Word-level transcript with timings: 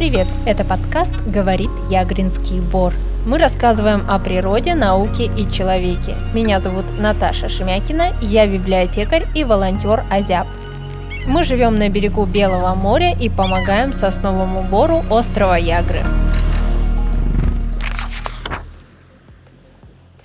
привет! 0.00 0.28
Это 0.46 0.64
подкаст 0.64 1.20
«Говорит 1.26 1.68
Ягринский 1.90 2.60
бор». 2.60 2.94
Мы 3.26 3.36
рассказываем 3.36 4.02
о 4.08 4.18
природе, 4.18 4.74
науке 4.74 5.26
и 5.26 5.46
человеке. 5.52 6.16
Меня 6.32 6.58
зовут 6.58 6.86
Наташа 6.98 7.50
Шемякина, 7.50 8.14
я 8.22 8.46
библиотекарь 8.46 9.26
и 9.34 9.44
волонтер 9.44 10.04
Азяб. 10.10 10.46
Мы 11.26 11.44
живем 11.44 11.78
на 11.78 11.90
берегу 11.90 12.24
Белого 12.24 12.74
моря 12.74 13.14
и 13.14 13.28
помогаем 13.28 13.92
сосновому 13.92 14.62
бору 14.62 15.04
острова 15.10 15.58
Ягры. 15.58 16.00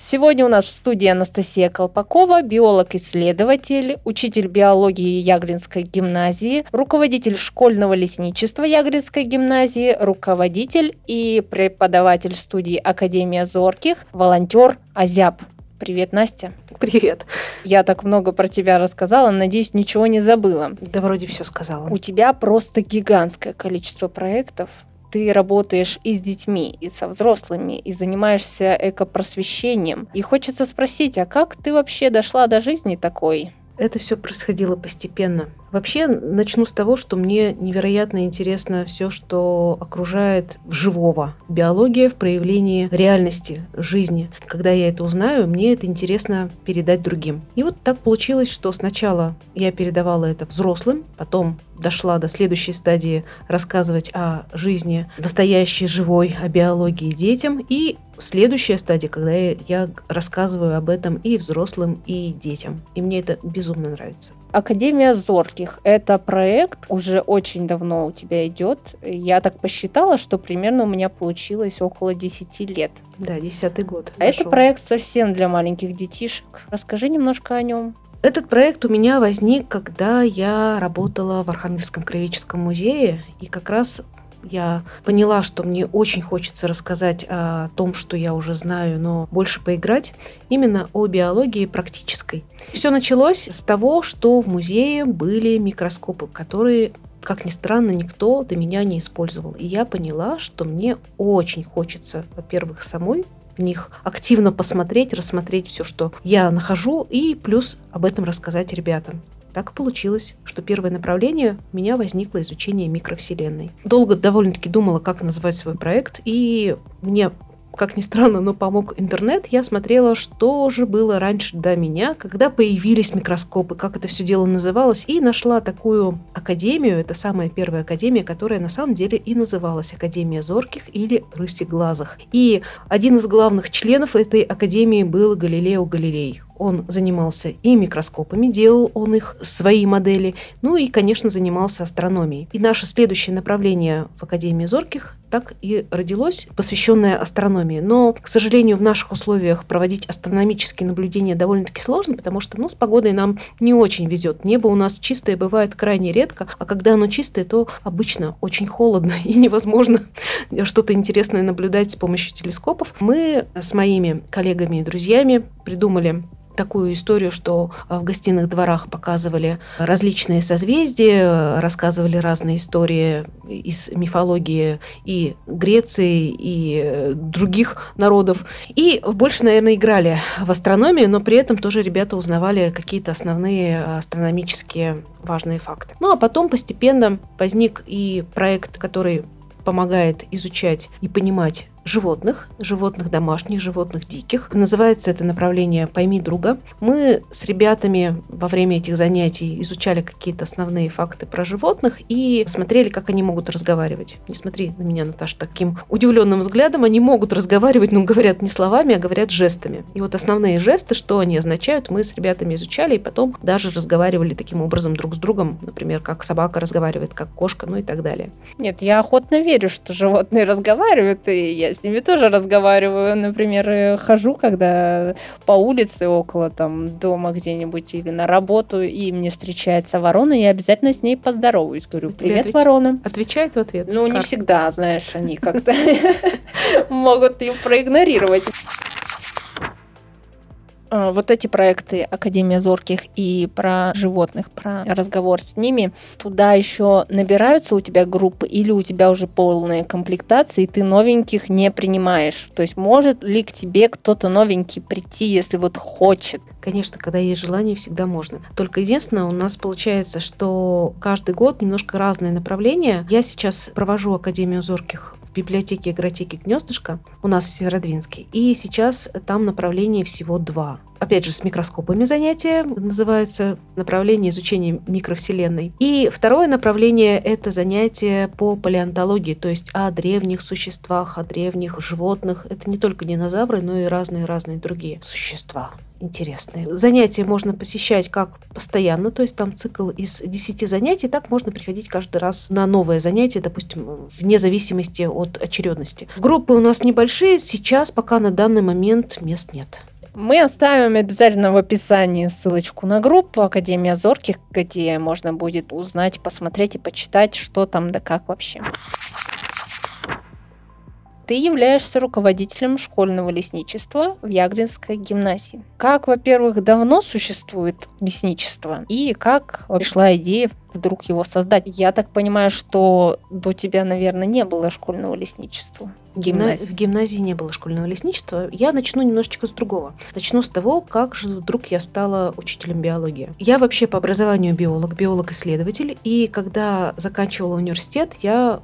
Сегодня 0.08 0.44
у 0.44 0.48
нас 0.48 0.66
в 0.66 0.68
студии 0.68 1.08
Анастасия 1.08 1.68
Колпакова, 1.68 2.40
биолог-исследователь, 2.42 3.98
учитель 4.04 4.46
биологии 4.46 5.18
Ягринской 5.18 5.82
гимназии, 5.82 6.64
руководитель 6.70 7.36
школьного 7.36 7.92
лесничества 7.92 8.62
Ягринской 8.62 9.24
гимназии, 9.24 9.96
руководитель 9.98 10.96
и 11.08 11.42
преподаватель 11.50 12.36
студии 12.36 12.76
Академия 12.76 13.46
Зорких, 13.46 14.06
волонтер 14.12 14.78
Азяб. 14.94 15.42
Привет, 15.80 16.12
Настя. 16.12 16.52
Привет. 16.78 17.26
Я 17.64 17.82
так 17.82 18.04
много 18.04 18.30
про 18.30 18.46
тебя 18.46 18.78
рассказала, 18.78 19.32
надеюсь, 19.32 19.74
ничего 19.74 20.06
не 20.06 20.20
забыла. 20.20 20.70
Да 20.82 21.00
вроде 21.00 21.26
все 21.26 21.42
сказала. 21.42 21.88
У 21.88 21.98
тебя 21.98 22.32
просто 22.32 22.80
гигантское 22.80 23.54
количество 23.54 24.06
проектов 24.06 24.70
ты 25.16 25.32
работаешь 25.32 25.98
и 26.04 26.14
с 26.14 26.20
детьми, 26.20 26.76
и 26.78 26.90
со 26.90 27.08
взрослыми, 27.08 27.78
и 27.78 27.90
занимаешься 27.90 28.76
экопросвещением. 28.78 30.08
И 30.12 30.20
хочется 30.20 30.66
спросить, 30.66 31.16
а 31.16 31.24
как 31.24 31.56
ты 31.56 31.72
вообще 31.72 32.10
дошла 32.10 32.46
до 32.48 32.60
жизни 32.60 32.96
такой? 32.96 33.54
Это 33.78 33.98
все 33.98 34.18
происходило 34.18 34.76
постепенно. 34.76 35.48
Вообще, 35.72 36.06
начну 36.06 36.64
с 36.64 36.72
того, 36.72 36.96
что 36.96 37.16
мне 37.16 37.52
невероятно 37.52 38.24
интересно 38.24 38.84
все, 38.84 39.10
что 39.10 39.76
окружает 39.80 40.58
живого. 40.68 41.34
Биология 41.48 42.08
в 42.08 42.14
проявлении 42.14 42.88
реальности, 42.90 43.62
жизни. 43.74 44.30
Когда 44.46 44.70
я 44.70 44.88
это 44.88 45.04
узнаю, 45.04 45.46
мне 45.46 45.72
это 45.72 45.86
интересно 45.86 46.50
передать 46.64 47.02
другим. 47.02 47.42
И 47.56 47.62
вот 47.62 47.76
так 47.82 47.98
получилось, 47.98 48.50
что 48.50 48.72
сначала 48.72 49.34
я 49.54 49.72
передавала 49.72 50.26
это 50.26 50.46
взрослым, 50.46 51.04
потом 51.16 51.58
дошла 51.78 52.18
до 52.18 52.28
следующей 52.28 52.72
стадии 52.72 53.24
рассказывать 53.48 54.10
о 54.14 54.46
жизни 54.52 55.06
настоящей, 55.18 55.86
живой, 55.86 56.34
о 56.40 56.48
биологии 56.48 57.12
детям. 57.12 57.64
И 57.68 57.96
следующая 58.18 58.78
стадия, 58.78 59.08
когда 59.08 59.32
я, 59.32 59.90
рассказываю 60.08 60.76
об 60.76 60.88
этом 60.88 61.16
и 61.16 61.36
взрослым, 61.36 62.02
и 62.06 62.32
детям. 62.32 62.82
И 62.94 63.02
мне 63.02 63.20
это 63.20 63.38
безумно 63.42 63.90
нравится. 63.90 64.32
Академия 64.52 65.12
зорких– 65.56 65.80
это 65.84 66.18
проект, 66.18 66.86
уже 66.88 67.20
очень 67.20 67.66
давно 67.66 68.06
у 68.06 68.12
тебя 68.12 68.46
идет. 68.46 68.78
Я 69.02 69.40
так 69.40 69.58
посчитала, 69.58 70.18
что 70.18 70.38
примерно 70.38 70.84
у 70.84 70.86
меня 70.86 71.08
получилось 71.08 71.80
около 71.80 72.14
10 72.14 72.60
лет. 72.70 72.90
Да, 73.18 73.40
десятый 73.40 73.84
год. 73.84 74.12
А 74.18 74.24
это 74.24 74.48
проект 74.48 74.80
совсем 74.80 75.32
для 75.32 75.48
маленьких 75.48 75.94
детишек. 75.94 76.62
Расскажи 76.70 77.08
немножко 77.08 77.54
о 77.56 77.62
нем. 77.62 77.94
Этот 78.22 78.48
проект 78.48 78.84
у 78.84 78.88
меня 78.88 79.20
возник, 79.20 79.68
когда 79.68 80.22
я 80.22 80.78
работала 80.80 81.42
в 81.42 81.50
Архангельском 81.50 82.02
краеведческом 82.02 82.60
музее, 82.60 83.22
и 83.40 83.46
как 83.46 83.70
раз 83.70 84.00
я 84.42 84.82
поняла, 85.04 85.42
что 85.42 85.62
мне 85.62 85.86
очень 85.86 86.22
хочется 86.22 86.68
рассказать 86.68 87.24
о 87.28 87.68
том, 87.76 87.94
что 87.94 88.16
я 88.16 88.34
уже 88.34 88.54
знаю, 88.54 89.00
но 89.00 89.28
больше 89.30 89.62
поиграть, 89.62 90.14
именно 90.48 90.88
о 90.92 91.06
биологии 91.06 91.66
практической. 91.66 92.44
Все 92.72 92.90
началось 92.90 93.48
с 93.48 93.62
того, 93.62 94.02
что 94.02 94.40
в 94.40 94.46
музее 94.46 95.04
были 95.04 95.58
микроскопы, 95.58 96.26
которые 96.26 96.92
как 97.22 97.44
ни 97.44 97.50
странно, 97.50 97.90
никто 97.90 98.44
до 98.44 98.54
меня 98.54 98.84
не 98.84 98.98
использовал. 98.98 99.50
И 99.58 99.66
я 99.66 99.84
поняла, 99.84 100.38
что 100.38 100.64
мне 100.64 100.96
очень 101.18 101.64
хочется, 101.64 102.24
во-первых, 102.36 102.84
самой 102.84 103.24
в 103.56 103.62
них 103.62 103.90
активно 104.04 104.52
посмотреть, 104.52 105.12
рассмотреть 105.12 105.66
все, 105.66 105.82
что 105.82 106.12
я 106.22 106.50
нахожу, 106.50 107.06
и 107.08 107.34
плюс 107.34 107.78
об 107.90 108.04
этом 108.04 108.24
рассказать 108.24 108.72
ребятам. 108.72 109.22
Так 109.56 109.72
получилось, 109.72 110.34
что 110.44 110.60
первое 110.60 110.90
направление 110.90 111.56
у 111.72 111.78
меня 111.78 111.96
возникло 111.96 112.42
изучение 112.42 112.88
микровселенной. 112.88 113.70
Долго 113.84 114.14
довольно-таки 114.14 114.68
думала, 114.68 114.98
как 114.98 115.22
назвать 115.22 115.56
свой 115.56 115.76
проект, 115.76 116.20
и 116.26 116.76
мне 117.00 117.30
как 117.74 117.96
ни 117.96 118.02
странно, 118.02 118.40
но 118.40 118.52
помог 118.52 118.92
интернет, 118.98 119.46
я 119.46 119.62
смотрела, 119.62 120.14
что 120.14 120.68
же 120.68 120.84
было 120.84 121.18
раньше 121.18 121.56
до 121.56 121.74
меня, 121.74 122.12
когда 122.12 122.50
появились 122.50 123.14
микроскопы, 123.14 123.76
как 123.76 123.96
это 123.96 124.08
все 124.08 124.24
дело 124.24 124.44
называлось, 124.44 125.04
и 125.06 125.20
нашла 125.20 125.62
такую 125.62 126.18
академию, 126.34 126.98
это 126.98 127.14
самая 127.14 127.48
первая 127.48 127.80
академия, 127.80 128.24
которая 128.24 128.60
на 128.60 128.68
самом 128.68 128.94
деле 128.94 129.16
и 129.16 129.34
называлась 129.34 129.94
Академия 129.94 130.42
зорких 130.42 130.82
или 130.94 131.24
рысеглазых. 131.34 132.18
И 132.30 132.60
один 132.88 133.16
из 133.16 133.26
главных 133.26 133.70
членов 133.70 134.16
этой 134.16 134.42
академии 134.42 135.02
был 135.02 135.34
Галилео 135.34 135.86
Галилей. 135.86 136.42
Он 136.58 136.84
занимался 136.88 137.50
и 137.62 137.76
микроскопами, 137.76 138.48
делал 138.48 138.90
он 138.94 139.14
их, 139.14 139.36
свои 139.42 139.86
модели, 139.86 140.34
ну 140.62 140.76
и, 140.76 140.88
конечно, 140.88 141.30
занимался 141.30 141.82
астрономией. 141.82 142.48
И 142.52 142.58
наше 142.58 142.86
следующее 142.86 143.34
направление 143.34 144.08
в 144.18 144.22
Академии 144.22 144.66
Зорких 144.66 145.16
так 145.30 145.54
и 145.60 145.86
родилось, 145.90 146.46
посвященное 146.56 147.16
астрономии. 147.16 147.80
Но, 147.80 148.12
к 148.12 148.28
сожалению, 148.28 148.76
в 148.76 148.82
наших 148.82 149.12
условиях 149.12 149.64
проводить 149.64 150.06
астрономические 150.06 150.86
наблюдения 150.86 151.34
довольно-таки 151.34 151.82
сложно, 151.82 152.14
потому 152.14 152.40
что 152.40 152.60
ну, 152.60 152.68
с 152.68 152.74
погодой 152.74 153.12
нам 153.12 153.38
не 153.60 153.74
очень 153.74 154.06
везет. 154.06 154.44
Небо 154.44 154.68
у 154.68 154.74
нас 154.74 154.98
чистое 154.98 155.36
бывает 155.36 155.74
крайне 155.74 156.12
редко, 156.12 156.46
а 156.58 156.64
когда 156.64 156.94
оно 156.94 157.06
чистое, 157.08 157.44
то 157.44 157.68
обычно 157.82 158.36
очень 158.40 158.66
холодно 158.66 159.12
и 159.24 159.34
невозможно 159.34 160.02
что-то 160.62 160.92
интересное 160.92 161.42
наблюдать 161.42 161.90
с 161.90 161.96
помощью 161.96 162.32
телескопов. 162.32 162.94
Мы 163.00 163.46
с 163.54 163.74
моими 163.74 164.22
коллегами 164.30 164.80
и 164.80 164.82
друзьями 164.82 165.44
придумали 165.66 166.22
такую 166.56 166.94
историю, 166.94 167.30
что 167.30 167.70
в 167.90 168.02
гостиных 168.02 168.48
дворах 168.48 168.88
показывали 168.88 169.58
различные 169.78 170.40
созвездия, 170.40 171.60
рассказывали 171.60 172.16
разные 172.16 172.56
истории 172.56 173.26
из 173.46 173.90
мифологии 173.90 174.80
и 175.04 175.36
Греции, 175.46 176.34
и 176.36 177.12
других 177.14 177.92
народов. 177.96 178.46
И 178.74 179.02
больше, 179.06 179.44
наверное, 179.44 179.74
играли 179.74 180.18
в 180.40 180.50
астрономию, 180.50 181.10
но 181.10 181.20
при 181.20 181.36
этом 181.36 181.58
тоже 181.58 181.82
ребята 181.82 182.16
узнавали 182.16 182.72
какие-то 182.74 183.12
основные 183.12 183.82
астрономические 183.82 185.04
важные 185.22 185.58
факты. 185.58 185.94
Ну 186.00 186.12
а 186.12 186.16
потом 186.16 186.48
постепенно 186.48 187.18
возник 187.38 187.84
и 187.86 188.24
проект, 188.34 188.78
который 188.78 189.24
помогает 189.64 190.24
изучать 190.30 190.88
и 191.00 191.08
понимать 191.08 191.68
животных, 191.86 192.48
животных 192.58 193.10
домашних, 193.10 193.60
животных 193.60 194.06
диких. 194.06 194.50
Называется 194.52 195.10
это 195.10 195.24
направление 195.24 195.86
«Пойми 195.86 196.20
друга». 196.20 196.58
Мы 196.80 197.22
с 197.30 197.44
ребятами 197.44 198.22
во 198.28 198.48
время 198.48 198.78
этих 198.78 198.96
занятий 198.96 199.60
изучали 199.62 200.02
какие-то 200.02 200.44
основные 200.44 200.88
факты 200.88 201.26
про 201.26 201.44
животных 201.44 202.00
и 202.08 202.44
смотрели, 202.48 202.88
как 202.88 203.08
они 203.08 203.22
могут 203.22 203.48
разговаривать. 203.48 204.16
Не 204.26 204.34
смотри 204.34 204.72
на 204.76 204.82
меня, 204.82 205.04
Наташа, 205.04 205.38
таким 205.38 205.78
удивленным 205.88 206.40
взглядом. 206.40 206.84
Они 206.84 206.98
могут 206.98 207.32
разговаривать, 207.32 207.92
но 207.92 208.02
говорят 208.02 208.42
не 208.42 208.48
словами, 208.48 208.96
а 208.96 208.98
говорят 208.98 209.30
жестами. 209.30 209.84
И 209.94 210.00
вот 210.00 210.14
основные 210.14 210.58
жесты, 210.58 210.94
что 210.94 211.20
они 211.20 211.38
означают, 211.38 211.88
мы 211.88 212.02
с 212.02 212.14
ребятами 212.14 212.56
изучали 212.56 212.96
и 212.96 212.98
потом 212.98 213.36
даже 213.42 213.70
разговаривали 213.70 214.34
таким 214.34 214.60
образом 214.60 214.96
друг 214.96 215.14
с 215.14 215.18
другом, 215.18 215.58
например, 215.62 216.00
как 216.00 216.24
собака 216.24 216.58
разговаривает, 216.58 217.14
как 217.14 217.28
кошка, 217.28 217.66
ну 217.66 217.76
и 217.76 217.82
так 217.82 218.02
далее. 218.02 218.32
Нет, 218.58 218.82
я 218.82 218.98
охотно 218.98 219.40
верю, 219.40 219.68
что 219.68 219.92
животные 219.92 220.44
разговаривают, 220.44 221.28
и 221.28 221.52
я 221.52 221.75
с 221.76 221.82
ними 221.82 222.00
тоже 222.00 222.28
разговариваю. 222.28 223.16
Например, 223.16 223.98
хожу, 223.98 224.34
когда 224.34 225.14
по 225.44 225.52
улице 225.52 226.08
около 226.08 226.50
там 226.50 226.98
дома 226.98 227.32
где-нибудь 227.32 227.94
или 227.94 228.10
на 228.10 228.26
работу, 228.26 228.82
и 228.82 229.12
мне 229.12 229.30
встречается 229.30 230.00
ворона, 230.00 230.32
я 230.32 230.50
обязательно 230.50 230.92
с 230.92 231.02
ней 231.02 231.16
поздороваюсь. 231.16 231.86
Говорю, 231.86 232.10
привет, 232.10 232.40
отвеч... 232.40 232.54
ворона. 232.54 232.98
Отвечает 233.04 233.56
в 233.56 233.58
ответ? 233.58 233.88
Ну, 233.90 234.06
не 234.06 234.20
всегда, 234.20 234.70
знаешь, 234.70 235.10
они 235.14 235.36
как-то 235.36 235.72
могут 236.88 237.42
им 237.42 237.54
проигнорировать. 237.62 238.44
А, 240.90 241.12
вот 241.12 241.30
эти 241.30 241.46
проекты 241.46 242.02
Академия 242.02 242.60
зорких 242.60 243.02
и 243.16 243.48
про 243.54 243.92
животных, 243.94 244.50
про 244.50 244.84
разговор 244.84 245.40
с 245.40 245.56
ними, 245.56 245.92
туда 246.18 246.52
еще 246.52 247.04
набираются 247.08 247.74
у 247.74 247.80
тебя 247.80 248.04
группы 248.04 248.46
или 248.46 248.70
у 248.70 248.82
тебя 248.82 249.10
уже 249.10 249.26
полная 249.26 249.84
комплектация, 249.84 250.64
и 250.64 250.66
ты 250.66 250.82
новеньких 250.82 251.48
не 251.48 251.70
принимаешь? 251.70 252.48
То 252.54 252.62
есть 252.62 252.76
может 252.76 253.22
ли 253.22 253.42
к 253.42 253.52
тебе 253.52 253.88
кто-то 253.88 254.28
новенький 254.28 254.82
прийти, 254.82 255.26
если 255.26 255.56
вот 255.56 255.76
хочет? 255.76 256.40
Конечно, 256.60 256.98
когда 256.98 257.18
есть 257.18 257.40
желание, 257.40 257.76
всегда 257.76 258.06
можно. 258.06 258.40
Только 258.56 258.80
единственное, 258.80 259.24
у 259.24 259.30
нас 259.30 259.56
получается, 259.56 260.18
что 260.18 260.94
каждый 261.00 261.32
год 261.32 261.62
немножко 261.62 261.96
разные 261.96 262.32
направления. 262.32 263.06
Я 263.08 263.22
сейчас 263.22 263.70
провожу 263.72 264.14
Академию 264.14 264.62
зорких 264.62 265.16
библиотеки 265.36 265.90
игротеки 265.90 266.40
«Гнездышко» 266.42 266.98
у 267.22 267.28
нас 267.28 267.48
в 267.48 267.54
Северодвинске. 267.54 268.26
И 268.32 268.54
сейчас 268.54 269.08
там 269.26 269.44
направлений 269.44 270.02
всего 270.04 270.38
два. 270.38 270.80
Опять 270.98 271.24
же, 271.24 271.32
с 271.32 271.44
микроскопами 271.44 272.04
занятия, 272.04 272.62
называется 272.64 273.58
направление 273.76 274.30
изучения 274.30 274.80
микровселенной. 274.86 275.72
И 275.78 276.10
второе 276.12 276.46
направление– 276.46 277.18
это 277.24 277.50
занятие 277.50 278.28
по 278.28 278.56
палеонтологии, 278.56 279.34
то 279.34 279.48
есть 279.48 279.70
о 279.72 279.90
древних 279.90 280.40
существах, 280.40 281.18
о 281.18 281.24
древних 281.24 281.80
животных. 281.80 282.46
Это 282.48 282.68
не 282.70 282.78
только 282.78 283.04
динозавры, 283.04 283.60
но 283.60 283.78
и 283.78 283.84
разные-разные 283.84 284.58
другие 284.58 285.00
существа 285.02 285.72
интересные. 286.00 286.76
Занятия 286.76 287.24
можно 287.24 287.52
посещать 287.52 288.10
как 288.10 288.38
постоянно, 288.52 289.10
то 289.10 289.22
есть 289.22 289.36
там 289.36 289.56
цикл 289.56 289.90
из 289.90 290.22
10 290.22 290.68
занятий, 290.68 291.08
так 291.08 291.30
можно 291.30 291.52
приходить 291.52 291.88
каждый 291.88 292.18
раз 292.18 292.50
на 292.50 292.66
новое 292.66 293.00
занятие, 293.00 293.40
допустим, 293.40 294.08
вне 294.18 294.38
зависимости 294.38 295.02
от 295.02 295.38
очередности. 295.42 296.08
Группы 296.16 296.52
у 296.52 296.60
нас 296.60 296.82
небольшие, 296.82 297.38
сейчас 297.38 297.90
пока 297.90 298.18
на 298.18 298.30
данный 298.30 298.62
момент 298.62 299.20
мест 299.20 299.54
нет. 299.54 299.80
Мы 300.18 300.40
оставим 300.40 300.96
обязательно 300.96 301.52
в 301.52 301.58
описании 301.58 302.28
ссылочку 302.28 302.86
на 302.86 303.00
группу 303.00 303.42
Академия 303.42 303.96
Зорких, 303.96 304.36
где 304.50 304.98
можно 304.98 305.34
будет 305.34 305.74
узнать, 305.74 306.20
посмотреть 306.20 306.74
и 306.74 306.78
почитать, 306.78 307.34
что 307.34 307.66
там 307.66 307.92
да 307.92 308.00
как 308.00 308.26
вообще. 308.26 308.62
Ты 311.26 311.34
являешься 311.34 312.00
руководителем 312.00 312.78
школьного 312.78 313.28
лесничества 313.28 314.16
в 314.22 314.28
Ягринской 314.28 314.96
гимназии. 314.96 315.62
Как, 315.76 316.06
во-первых, 316.06 316.64
давно 316.64 317.02
существует 317.02 317.76
лесничество 318.00 318.86
и 318.88 319.12
как 319.12 319.66
пришла 319.68 320.16
идея 320.16 320.48
вдруг 320.72 321.04
его 321.04 321.24
создать? 321.24 321.64
Я 321.66 321.92
так 321.92 322.08
понимаю, 322.08 322.50
что 322.50 323.20
до 323.30 323.52
тебя, 323.52 323.84
наверное, 323.84 324.26
не 324.26 324.46
было 324.46 324.70
школьного 324.70 325.14
лесничества. 325.14 325.92
В 326.16 326.20
гимназии. 326.20 326.64
в 326.64 326.72
гимназии 326.72 327.18
не 327.18 327.34
было 327.34 327.52
школьного 327.52 327.84
лесничества. 327.84 328.48
Я 328.50 328.72
начну 328.72 329.02
немножечко 329.02 329.46
с 329.46 329.50
другого. 329.50 329.94
Начну 330.14 330.42
с 330.42 330.48
того, 330.48 330.80
как 330.80 331.14
же 331.14 331.28
вдруг 331.28 331.66
я 331.66 331.78
стала 331.78 332.32
учителем 332.36 332.80
биологии. 332.80 333.30
Я 333.38 333.58
вообще 333.58 333.86
по 333.86 333.98
образованию 333.98 334.54
биолог, 334.54 334.94
биолог-исследователь. 334.94 335.98
И 336.04 336.26
когда 336.26 336.94
заканчивала 336.96 337.56
университет, 337.56 338.14
я 338.22 338.60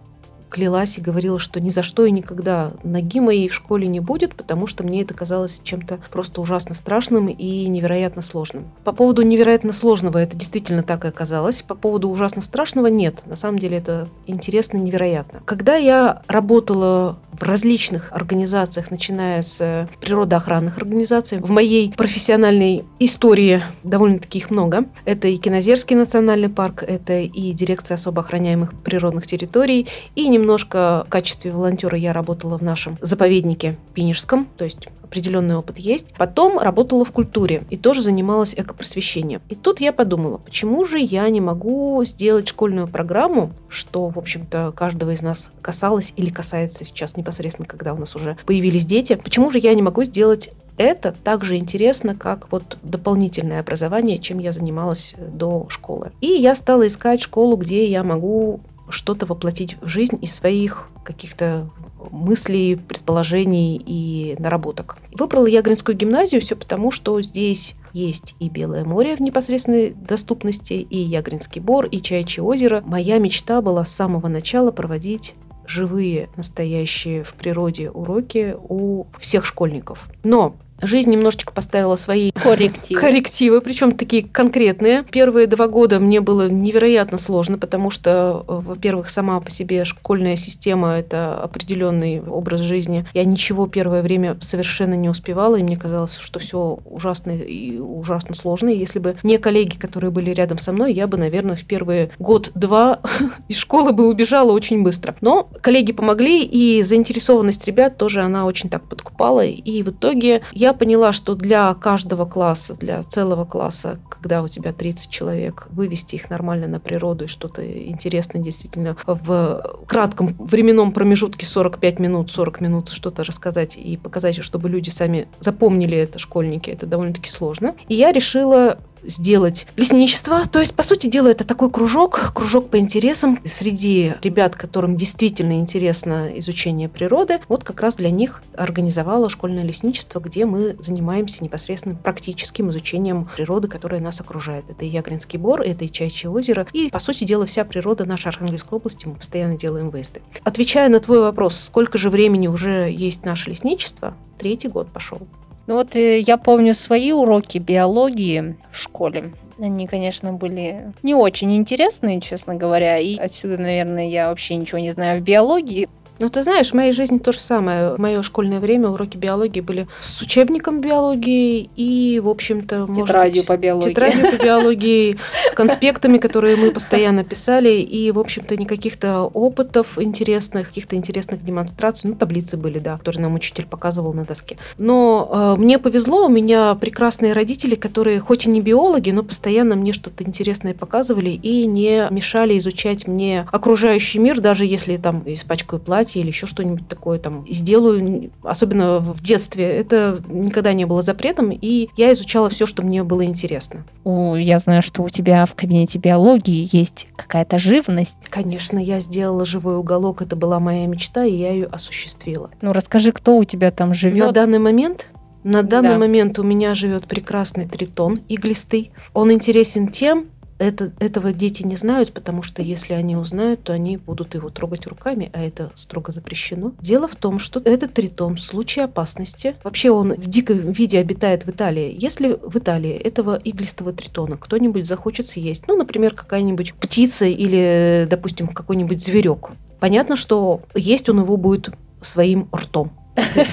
клялась 0.52 0.98
и 0.98 1.00
говорила, 1.00 1.38
что 1.38 1.60
ни 1.60 1.70
за 1.70 1.82
что 1.82 2.04
и 2.04 2.10
никогда 2.10 2.72
ноги 2.84 3.20
моей 3.20 3.48
в 3.48 3.54
школе 3.54 3.88
не 3.88 4.00
будет, 4.00 4.34
потому 4.34 4.66
что 4.66 4.84
мне 4.84 5.00
это 5.00 5.14
казалось 5.14 5.62
чем-то 5.64 5.98
просто 6.10 6.42
ужасно 6.42 6.74
страшным 6.74 7.28
и 7.28 7.66
невероятно 7.66 8.20
сложным. 8.20 8.64
По 8.84 8.92
поводу 8.92 9.22
невероятно 9.22 9.72
сложного 9.72 10.18
это 10.18 10.36
действительно 10.36 10.82
так 10.82 11.06
и 11.06 11.08
оказалось. 11.08 11.62
По 11.62 11.74
поводу 11.74 12.10
ужасно 12.10 12.42
страшного 12.42 12.88
нет. 12.88 13.22
На 13.24 13.36
самом 13.36 13.58
деле 13.58 13.78
это 13.78 14.08
интересно, 14.26 14.76
невероятно. 14.76 15.40
Когда 15.46 15.76
я 15.76 16.20
работала 16.26 17.18
в 17.32 17.42
различных 17.42 18.12
организациях, 18.12 18.90
начиная 18.90 19.40
с 19.40 19.88
природоохранных 20.00 20.76
организаций, 20.76 21.38
в 21.38 21.50
моей 21.50 21.92
профессиональной 21.92 22.84
истории 22.98 23.62
довольно-таки 23.84 24.38
их 24.38 24.50
много. 24.50 24.84
Это 25.06 25.28
и 25.28 25.38
Кинозерский 25.38 25.96
национальный 25.96 26.50
парк, 26.50 26.84
это 26.86 27.20
и 27.20 27.52
дирекция 27.52 27.94
особо 27.94 28.20
охраняемых 28.20 28.74
природных 28.82 29.26
территорий, 29.26 29.88
и 30.14 30.28
немного 30.28 30.41
немножко 30.42 31.04
в 31.06 31.10
качестве 31.10 31.52
волонтера 31.52 31.96
я 31.96 32.12
работала 32.12 32.58
в 32.58 32.62
нашем 32.62 32.98
заповеднике 33.00 33.76
Пинежском, 33.94 34.46
то 34.56 34.64
есть 34.64 34.88
определенный 35.02 35.56
опыт 35.56 35.78
есть. 35.78 36.14
Потом 36.16 36.58
работала 36.58 37.04
в 37.04 37.12
культуре 37.12 37.62
и 37.70 37.76
тоже 37.76 38.02
занималась 38.02 38.54
экопросвещением. 38.56 39.42
И 39.50 39.54
тут 39.54 39.80
я 39.80 39.92
подумала, 39.92 40.38
почему 40.38 40.84
же 40.84 40.98
я 40.98 41.28
не 41.28 41.40
могу 41.40 42.02
сделать 42.04 42.48
школьную 42.48 42.88
программу, 42.88 43.52
что, 43.68 44.08
в 44.08 44.18
общем-то, 44.18 44.72
каждого 44.74 45.10
из 45.10 45.22
нас 45.22 45.50
касалось 45.60 46.12
или 46.16 46.30
касается 46.30 46.84
сейчас 46.84 47.16
непосредственно, 47.16 47.68
когда 47.68 47.92
у 47.92 47.98
нас 47.98 48.16
уже 48.16 48.36
появились 48.46 48.86
дети. 48.86 49.14
Почему 49.22 49.50
же 49.50 49.58
я 49.58 49.74
не 49.74 49.82
могу 49.82 50.02
сделать 50.04 50.50
это 50.78 51.14
так 51.22 51.44
же 51.44 51.56
интересно, 51.56 52.16
как 52.16 52.50
вот 52.50 52.78
дополнительное 52.82 53.60
образование, 53.60 54.18
чем 54.18 54.38
я 54.38 54.52
занималась 54.52 55.14
до 55.18 55.66
школы. 55.68 56.12
И 56.22 56.28
я 56.28 56.54
стала 56.54 56.86
искать 56.86 57.20
школу, 57.20 57.56
где 57.56 57.86
я 57.86 58.02
могу 58.02 58.60
что-то 58.92 59.26
воплотить 59.26 59.76
в 59.80 59.88
жизнь 59.88 60.18
из 60.20 60.34
своих 60.34 60.88
каких-то 61.04 61.68
мыслей, 62.10 62.76
предположений 62.76 63.80
и 63.84 64.36
наработок. 64.38 64.96
Выбрала 65.12 65.46
я 65.46 65.62
гимназию 65.62 66.40
все 66.40 66.56
потому, 66.56 66.90
что 66.90 67.20
здесь 67.22 67.74
есть 67.92 68.34
и 68.38 68.48
Белое 68.48 68.84
море 68.84 69.16
в 69.16 69.20
непосредственной 69.20 69.90
доступности, 69.90 70.74
и 70.74 70.98
Ягринский 70.98 71.60
бор, 71.60 71.86
и 71.86 72.00
Чайчье 72.00 72.42
озеро. 72.42 72.82
Моя 72.84 73.18
мечта 73.18 73.60
была 73.60 73.84
с 73.84 73.92
самого 73.92 74.28
начала 74.28 74.70
проводить 74.70 75.34
живые, 75.66 76.28
настоящие 76.36 77.22
в 77.22 77.34
природе 77.34 77.90
уроки 77.90 78.56
у 78.68 79.06
всех 79.18 79.44
школьников. 79.44 80.08
Но 80.24 80.56
Жизнь 80.82 81.10
немножечко 81.10 81.52
поставила 81.52 81.94
свои 81.94 82.32
коррективы. 82.32 83.00
коррективы, 83.00 83.60
причем 83.60 83.92
такие 83.92 84.24
конкретные. 84.24 85.04
Первые 85.04 85.46
два 85.46 85.68
года 85.68 86.00
мне 86.00 86.20
было 86.20 86.48
невероятно 86.48 87.18
сложно, 87.18 87.56
потому 87.56 87.90
что, 87.90 88.44
во-первых, 88.48 89.08
сама 89.08 89.38
по 89.40 89.50
себе 89.50 89.84
школьная 89.84 90.34
система– 90.34 90.94
это 90.98 91.40
определенный 91.40 92.20
образ 92.20 92.60
жизни. 92.60 93.06
Я 93.14 93.24
ничего 93.24 93.68
первое 93.68 94.02
время 94.02 94.36
совершенно 94.40 94.94
не 94.94 95.08
успевала, 95.08 95.56
и 95.56 95.62
мне 95.62 95.76
казалось, 95.76 96.16
что 96.16 96.40
все 96.40 96.80
ужасно 96.84 97.30
и 97.30 97.78
ужасно 97.78 98.34
сложно. 98.34 98.68
И 98.70 98.78
если 98.78 98.98
бы 98.98 99.16
не 99.22 99.38
коллеги, 99.38 99.76
которые 99.76 100.10
были 100.10 100.30
рядом 100.30 100.58
со 100.58 100.72
мной, 100.72 100.92
я 100.92 101.06
бы, 101.06 101.16
наверное, 101.16 101.54
в 101.54 101.64
первые 101.64 102.10
год-два 102.18 102.98
из 103.48 103.56
школы 103.56 103.92
бы 103.92 104.08
убежала 104.08 104.50
очень 104.50 104.82
быстро. 104.82 105.14
Но 105.20 105.48
коллеги 105.60 105.92
помогли, 105.92 106.42
и 106.42 106.82
заинтересованность 106.82 107.64
ребят 107.66 107.96
тоже 107.96 108.22
она 108.22 108.46
очень 108.46 108.68
так 108.68 108.82
подкупала. 108.88 109.44
И 109.44 109.82
в 109.82 109.90
итоге 109.90 110.42
я 110.52 110.71
поняла, 110.72 111.12
что 111.12 111.34
для 111.34 111.74
каждого 111.74 112.24
класса, 112.24 112.74
для 112.74 113.02
целого 113.02 113.44
класса, 113.44 113.98
когда 114.08 114.42
у 114.42 114.48
тебя 114.48 114.72
30 114.72 115.10
человек, 115.10 115.68
вывести 115.70 116.16
их 116.16 116.30
нормально 116.30 116.66
на 116.66 116.80
природу 116.80 117.24
и 117.24 117.28
что-то 117.28 117.62
интересное 117.64 118.42
действительно 118.42 118.96
в 119.06 119.62
кратком 119.86 120.34
временном 120.38 120.92
промежутке 120.92 121.46
45 121.46 121.98
минут, 121.98 122.30
40 122.30 122.60
минут 122.60 122.88
что-то 122.88 123.24
рассказать 123.24 123.76
и 123.76 123.96
показать, 123.96 124.42
чтобы 124.42 124.68
люди 124.68 124.90
сами 124.90 125.28
запомнили 125.40 125.96
это, 125.96 126.18
школьники, 126.18 126.70
это 126.70 126.86
довольно-таки 126.86 127.30
сложно. 127.30 127.74
И 127.88 127.94
я 127.94 128.12
решила 128.12 128.78
сделать 129.04 129.66
лесничество. 129.76 130.46
То 130.46 130.60
есть, 130.60 130.74
по 130.74 130.82
сути 130.82 131.06
дела, 131.06 131.28
это 131.28 131.44
такой 131.44 131.70
кружок, 131.70 132.32
кружок 132.34 132.70
по 132.70 132.78
интересам 132.78 133.38
среди 133.44 134.14
ребят, 134.22 134.56
которым 134.56 134.96
действительно 134.96 135.58
интересно 135.60 136.30
изучение 136.36 136.88
природы. 136.88 137.40
Вот 137.48 137.64
как 137.64 137.80
раз 137.80 137.96
для 137.96 138.10
них 138.10 138.42
организовала 138.56 139.28
школьное 139.28 139.64
лесничество, 139.64 140.20
где 140.20 140.46
мы 140.46 140.76
занимаемся 140.80 141.42
непосредственно 141.42 141.94
практическим 141.94 142.70
изучением 142.70 143.28
природы, 143.36 143.68
которая 143.68 144.00
нас 144.00 144.20
окружает. 144.20 144.64
Это 144.68 144.84
и 144.84 144.88
Ягринский 144.88 145.38
бор, 145.38 145.62
это 145.62 145.84
и 145.84 145.90
Чайчье 145.90 146.30
озеро. 146.30 146.66
И, 146.72 146.90
по 146.90 146.98
сути 146.98 147.24
дела, 147.24 147.46
вся 147.46 147.64
природа 147.64 148.04
нашей 148.04 148.28
Архангельской 148.28 148.76
области 148.76 149.06
мы 149.06 149.14
постоянно 149.14 149.56
делаем 149.56 149.90
выезды. 149.90 150.20
Отвечая 150.44 150.88
на 150.88 151.00
твой 151.00 151.20
вопрос, 151.20 151.58
сколько 151.58 151.98
же 151.98 152.10
времени 152.10 152.48
уже 152.48 152.90
есть 152.90 153.24
наше 153.24 153.50
лесничество, 153.50 154.14
третий 154.38 154.68
год 154.68 154.88
пошел. 154.88 155.20
Ну 155.66 155.74
вот 155.74 155.94
э, 155.94 156.20
я 156.20 156.36
помню 156.36 156.74
свои 156.74 157.12
уроки 157.12 157.58
биологии 157.58 158.56
в 158.70 158.76
школе. 158.76 159.32
Они, 159.58 159.86
конечно, 159.86 160.32
были 160.32 160.92
не 161.02 161.14
очень 161.14 161.54
интересные, 161.56 162.20
честно 162.20 162.54
говоря. 162.54 162.98
И 162.98 163.16
отсюда, 163.16 163.58
наверное, 163.58 164.08
я 164.08 164.28
вообще 164.28 164.56
ничего 164.56 164.78
не 164.78 164.90
знаю 164.90 165.20
в 165.20 165.24
биологии. 165.24 165.88
Ну, 166.22 166.28
ты 166.28 166.44
знаешь, 166.44 166.70
в 166.70 166.74
моей 166.74 166.92
жизни 166.92 167.18
то 167.18 167.32
же 167.32 167.40
самое. 167.40 167.94
В 167.94 167.98
мое 167.98 168.22
школьное 168.22 168.60
время 168.60 168.88
уроки 168.88 169.16
биологии 169.16 169.60
были 169.60 169.88
с 169.98 170.22
учебником 170.22 170.80
биологии 170.80 171.68
и, 171.74 172.20
в 172.22 172.28
общем-то, 172.28 172.86
с 172.86 172.94
тетрадью 172.94 173.42
быть, 173.42 173.46
по 173.48 173.56
биологии. 173.56 173.88
Тетрадью 173.88 174.30
по 174.30 174.44
биологии, 174.44 175.18
конспектами, 175.56 176.18
которые 176.18 176.54
мы 176.54 176.70
постоянно 176.70 177.24
писали, 177.24 177.70
и, 177.70 178.12
в 178.12 178.20
общем-то, 178.20 178.56
никаких-то 178.56 179.22
опытов 179.22 180.00
интересных, 180.00 180.68
каких-то 180.68 180.94
интересных 180.94 181.42
демонстраций. 181.42 182.10
Ну, 182.10 182.14
таблицы 182.14 182.56
были, 182.56 182.78
да, 182.78 182.98
которые 182.98 183.22
нам 183.22 183.34
учитель 183.34 183.66
показывал 183.66 184.12
на 184.12 184.24
доске. 184.24 184.58
Но 184.78 185.56
э, 185.56 185.60
мне 185.60 185.80
повезло, 185.80 186.26
у 186.26 186.28
меня 186.28 186.76
прекрасные 186.76 187.32
родители, 187.32 187.74
которые 187.74 188.20
хоть 188.20 188.46
и 188.46 188.48
не 188.48 188.60
биологи, 188.60 189.10
но 189.10 189.24
постоянно 189.24 189.74
мне 189.74 189.92
что-то 189.92 190.22
интересное 190.22 190.72
показывали 190.72 191.30
и 191.30 191.66
не 191.66 192.06
мешали 192.10 192.56
изучать 192.58 193.08
мне 193.08 193.44
окружающий 193.50 194.20
мир, 194.20 194.40
даже 194.40 194.64
если 194.64 194.96
там 194.98 195.24
испачкаю 195.26 195.82
платье 195.82 196.11
платье 196.12 196.22
или 196.22 196.28
еще 196.28 196.46
что-нибудь 196.46 196.88
такое 196.88 197.18
там 197.18 197.44
сделаю, 197.48 198.30
особенно 198.42 198.98
в 198.98 199.22
детстве. 199.22 199.64
Это 199.64 200.20
никогда 200.28 200.72
не 200.72 200.84
было 200.84 201.02
запретом, 201.02 201.50
и 201.50 201.88
я 201.96 202.12
изучала 202.12 202.48
все, 202.48 202.66
что 202.66 202.82
мне 202.82 203.02
было 203.02 203.24
интересно. 203.24 203.84
О, 204.04 204.36
я 204.36 204.58
знаю, 204.58 204.82
что 204.82 205.02
у 205.02 205.08
тебя 205.08 205.46
в 205.46 205.54
кабинете 205.54 205.98
биологии 205.98 206.68
есть 206.72 207.08
какая-то 207.16 207.58
живность. 207.58 208.28
Конечно, 208.30 208.78
я 208.78 209.00
сделала 209.00 209.44
живой 209.44 209.76
уголок, 209.76 210.22
это 210.22 210.36
была 210.36 210.60
моя 210.60 210.86
мечта, 210.86 211.24
и 211.24 211.34
я 211.34 211.52
ее 211.52 211.66
осуществила. 211.66 212.50
Ну, 212.60 212.72
расскажи, 212.72 213.12
кто 213.12 213.36
у 213.36 213.44
тебя 213.44 213.70
там 213.70 213.94
живет? 213.94 214.26
На 214.26 214.32
данный 214.32 214.58
момент 214.58 215.12
на 215.44 215.64
данный 215.64 215.94
да. 215.94 215.98
момент 215.98 216.38
у 216.38 216.44
меня 216.44 216.72
живет 216.74 217.06
прекрасный 217.06 217.66
тритон 217.66 218.20
иглистый. 218.28 218.92
Он 219.12 219.32
интересен 219.32 219.88
тем, 219.88 220.26
это, 220.62 220.92
этого 221.00 221.32
дети 221.32 221.62
не 221.62 221.76
знают, 221.76 222.12
потому 222.12 222.42
что 222.42 222.62
если 222.62 222.94
они 222.94 223.16
узнают, 223.16 223.62
то 223.64 223.72
они 223.72 223.96
будут 223.96 224.34
его 224.34 224.48
трогать 224.48 224.86
руками, 224.86 225.30
а 225.32 225.42
это 225.42 225.70
строго 225.74 226.12
запрещено. 226.12 226.72
Дело 226.80 227.08
в 227.08 227.16
том, 227.16 227.38
что 227.38 227.60
этот 227.64 227.94
тритон 227.94 228.36
в 228.36 228.40
случае 228.40 228.84
опасности, 228.84 229.56
вообще 229.64 229.90
он 229.90 230.14
в 230.14 230.26
диком 230.26 230.58
виде 230.58 230.98
обитает 230.98 231.44
в 231.44 231.50
Италии. 231.50 231.96
Если 231.98 232.38
в 232.40 232.56
Италии 232.56 232.92
этого 232.92 233.38
иглистого 233.42 233.92
тритона 233.92 234.36
кто-нибудь 234.36 234.86
захочет 234.86 235.26
съесть, 235.26 235.64
ну, 235.66 235.76
например, 235.76 236.14
какая-нибудь 236.14 236.74
птица 236.74 237.26
или, 237.26 238.06
допустим, 238.08 238.48
какой-нибудь 238.48 239.04
зверек, 239.04 239.50
понятно, 239.80 240.16
что 240.16 240.60
есть 240.74 241.08
он 241.08 241.20
его 241.20 241.36
будет 241.36 241.70
своим 242.00 242.48
ртом. 242.54 242.92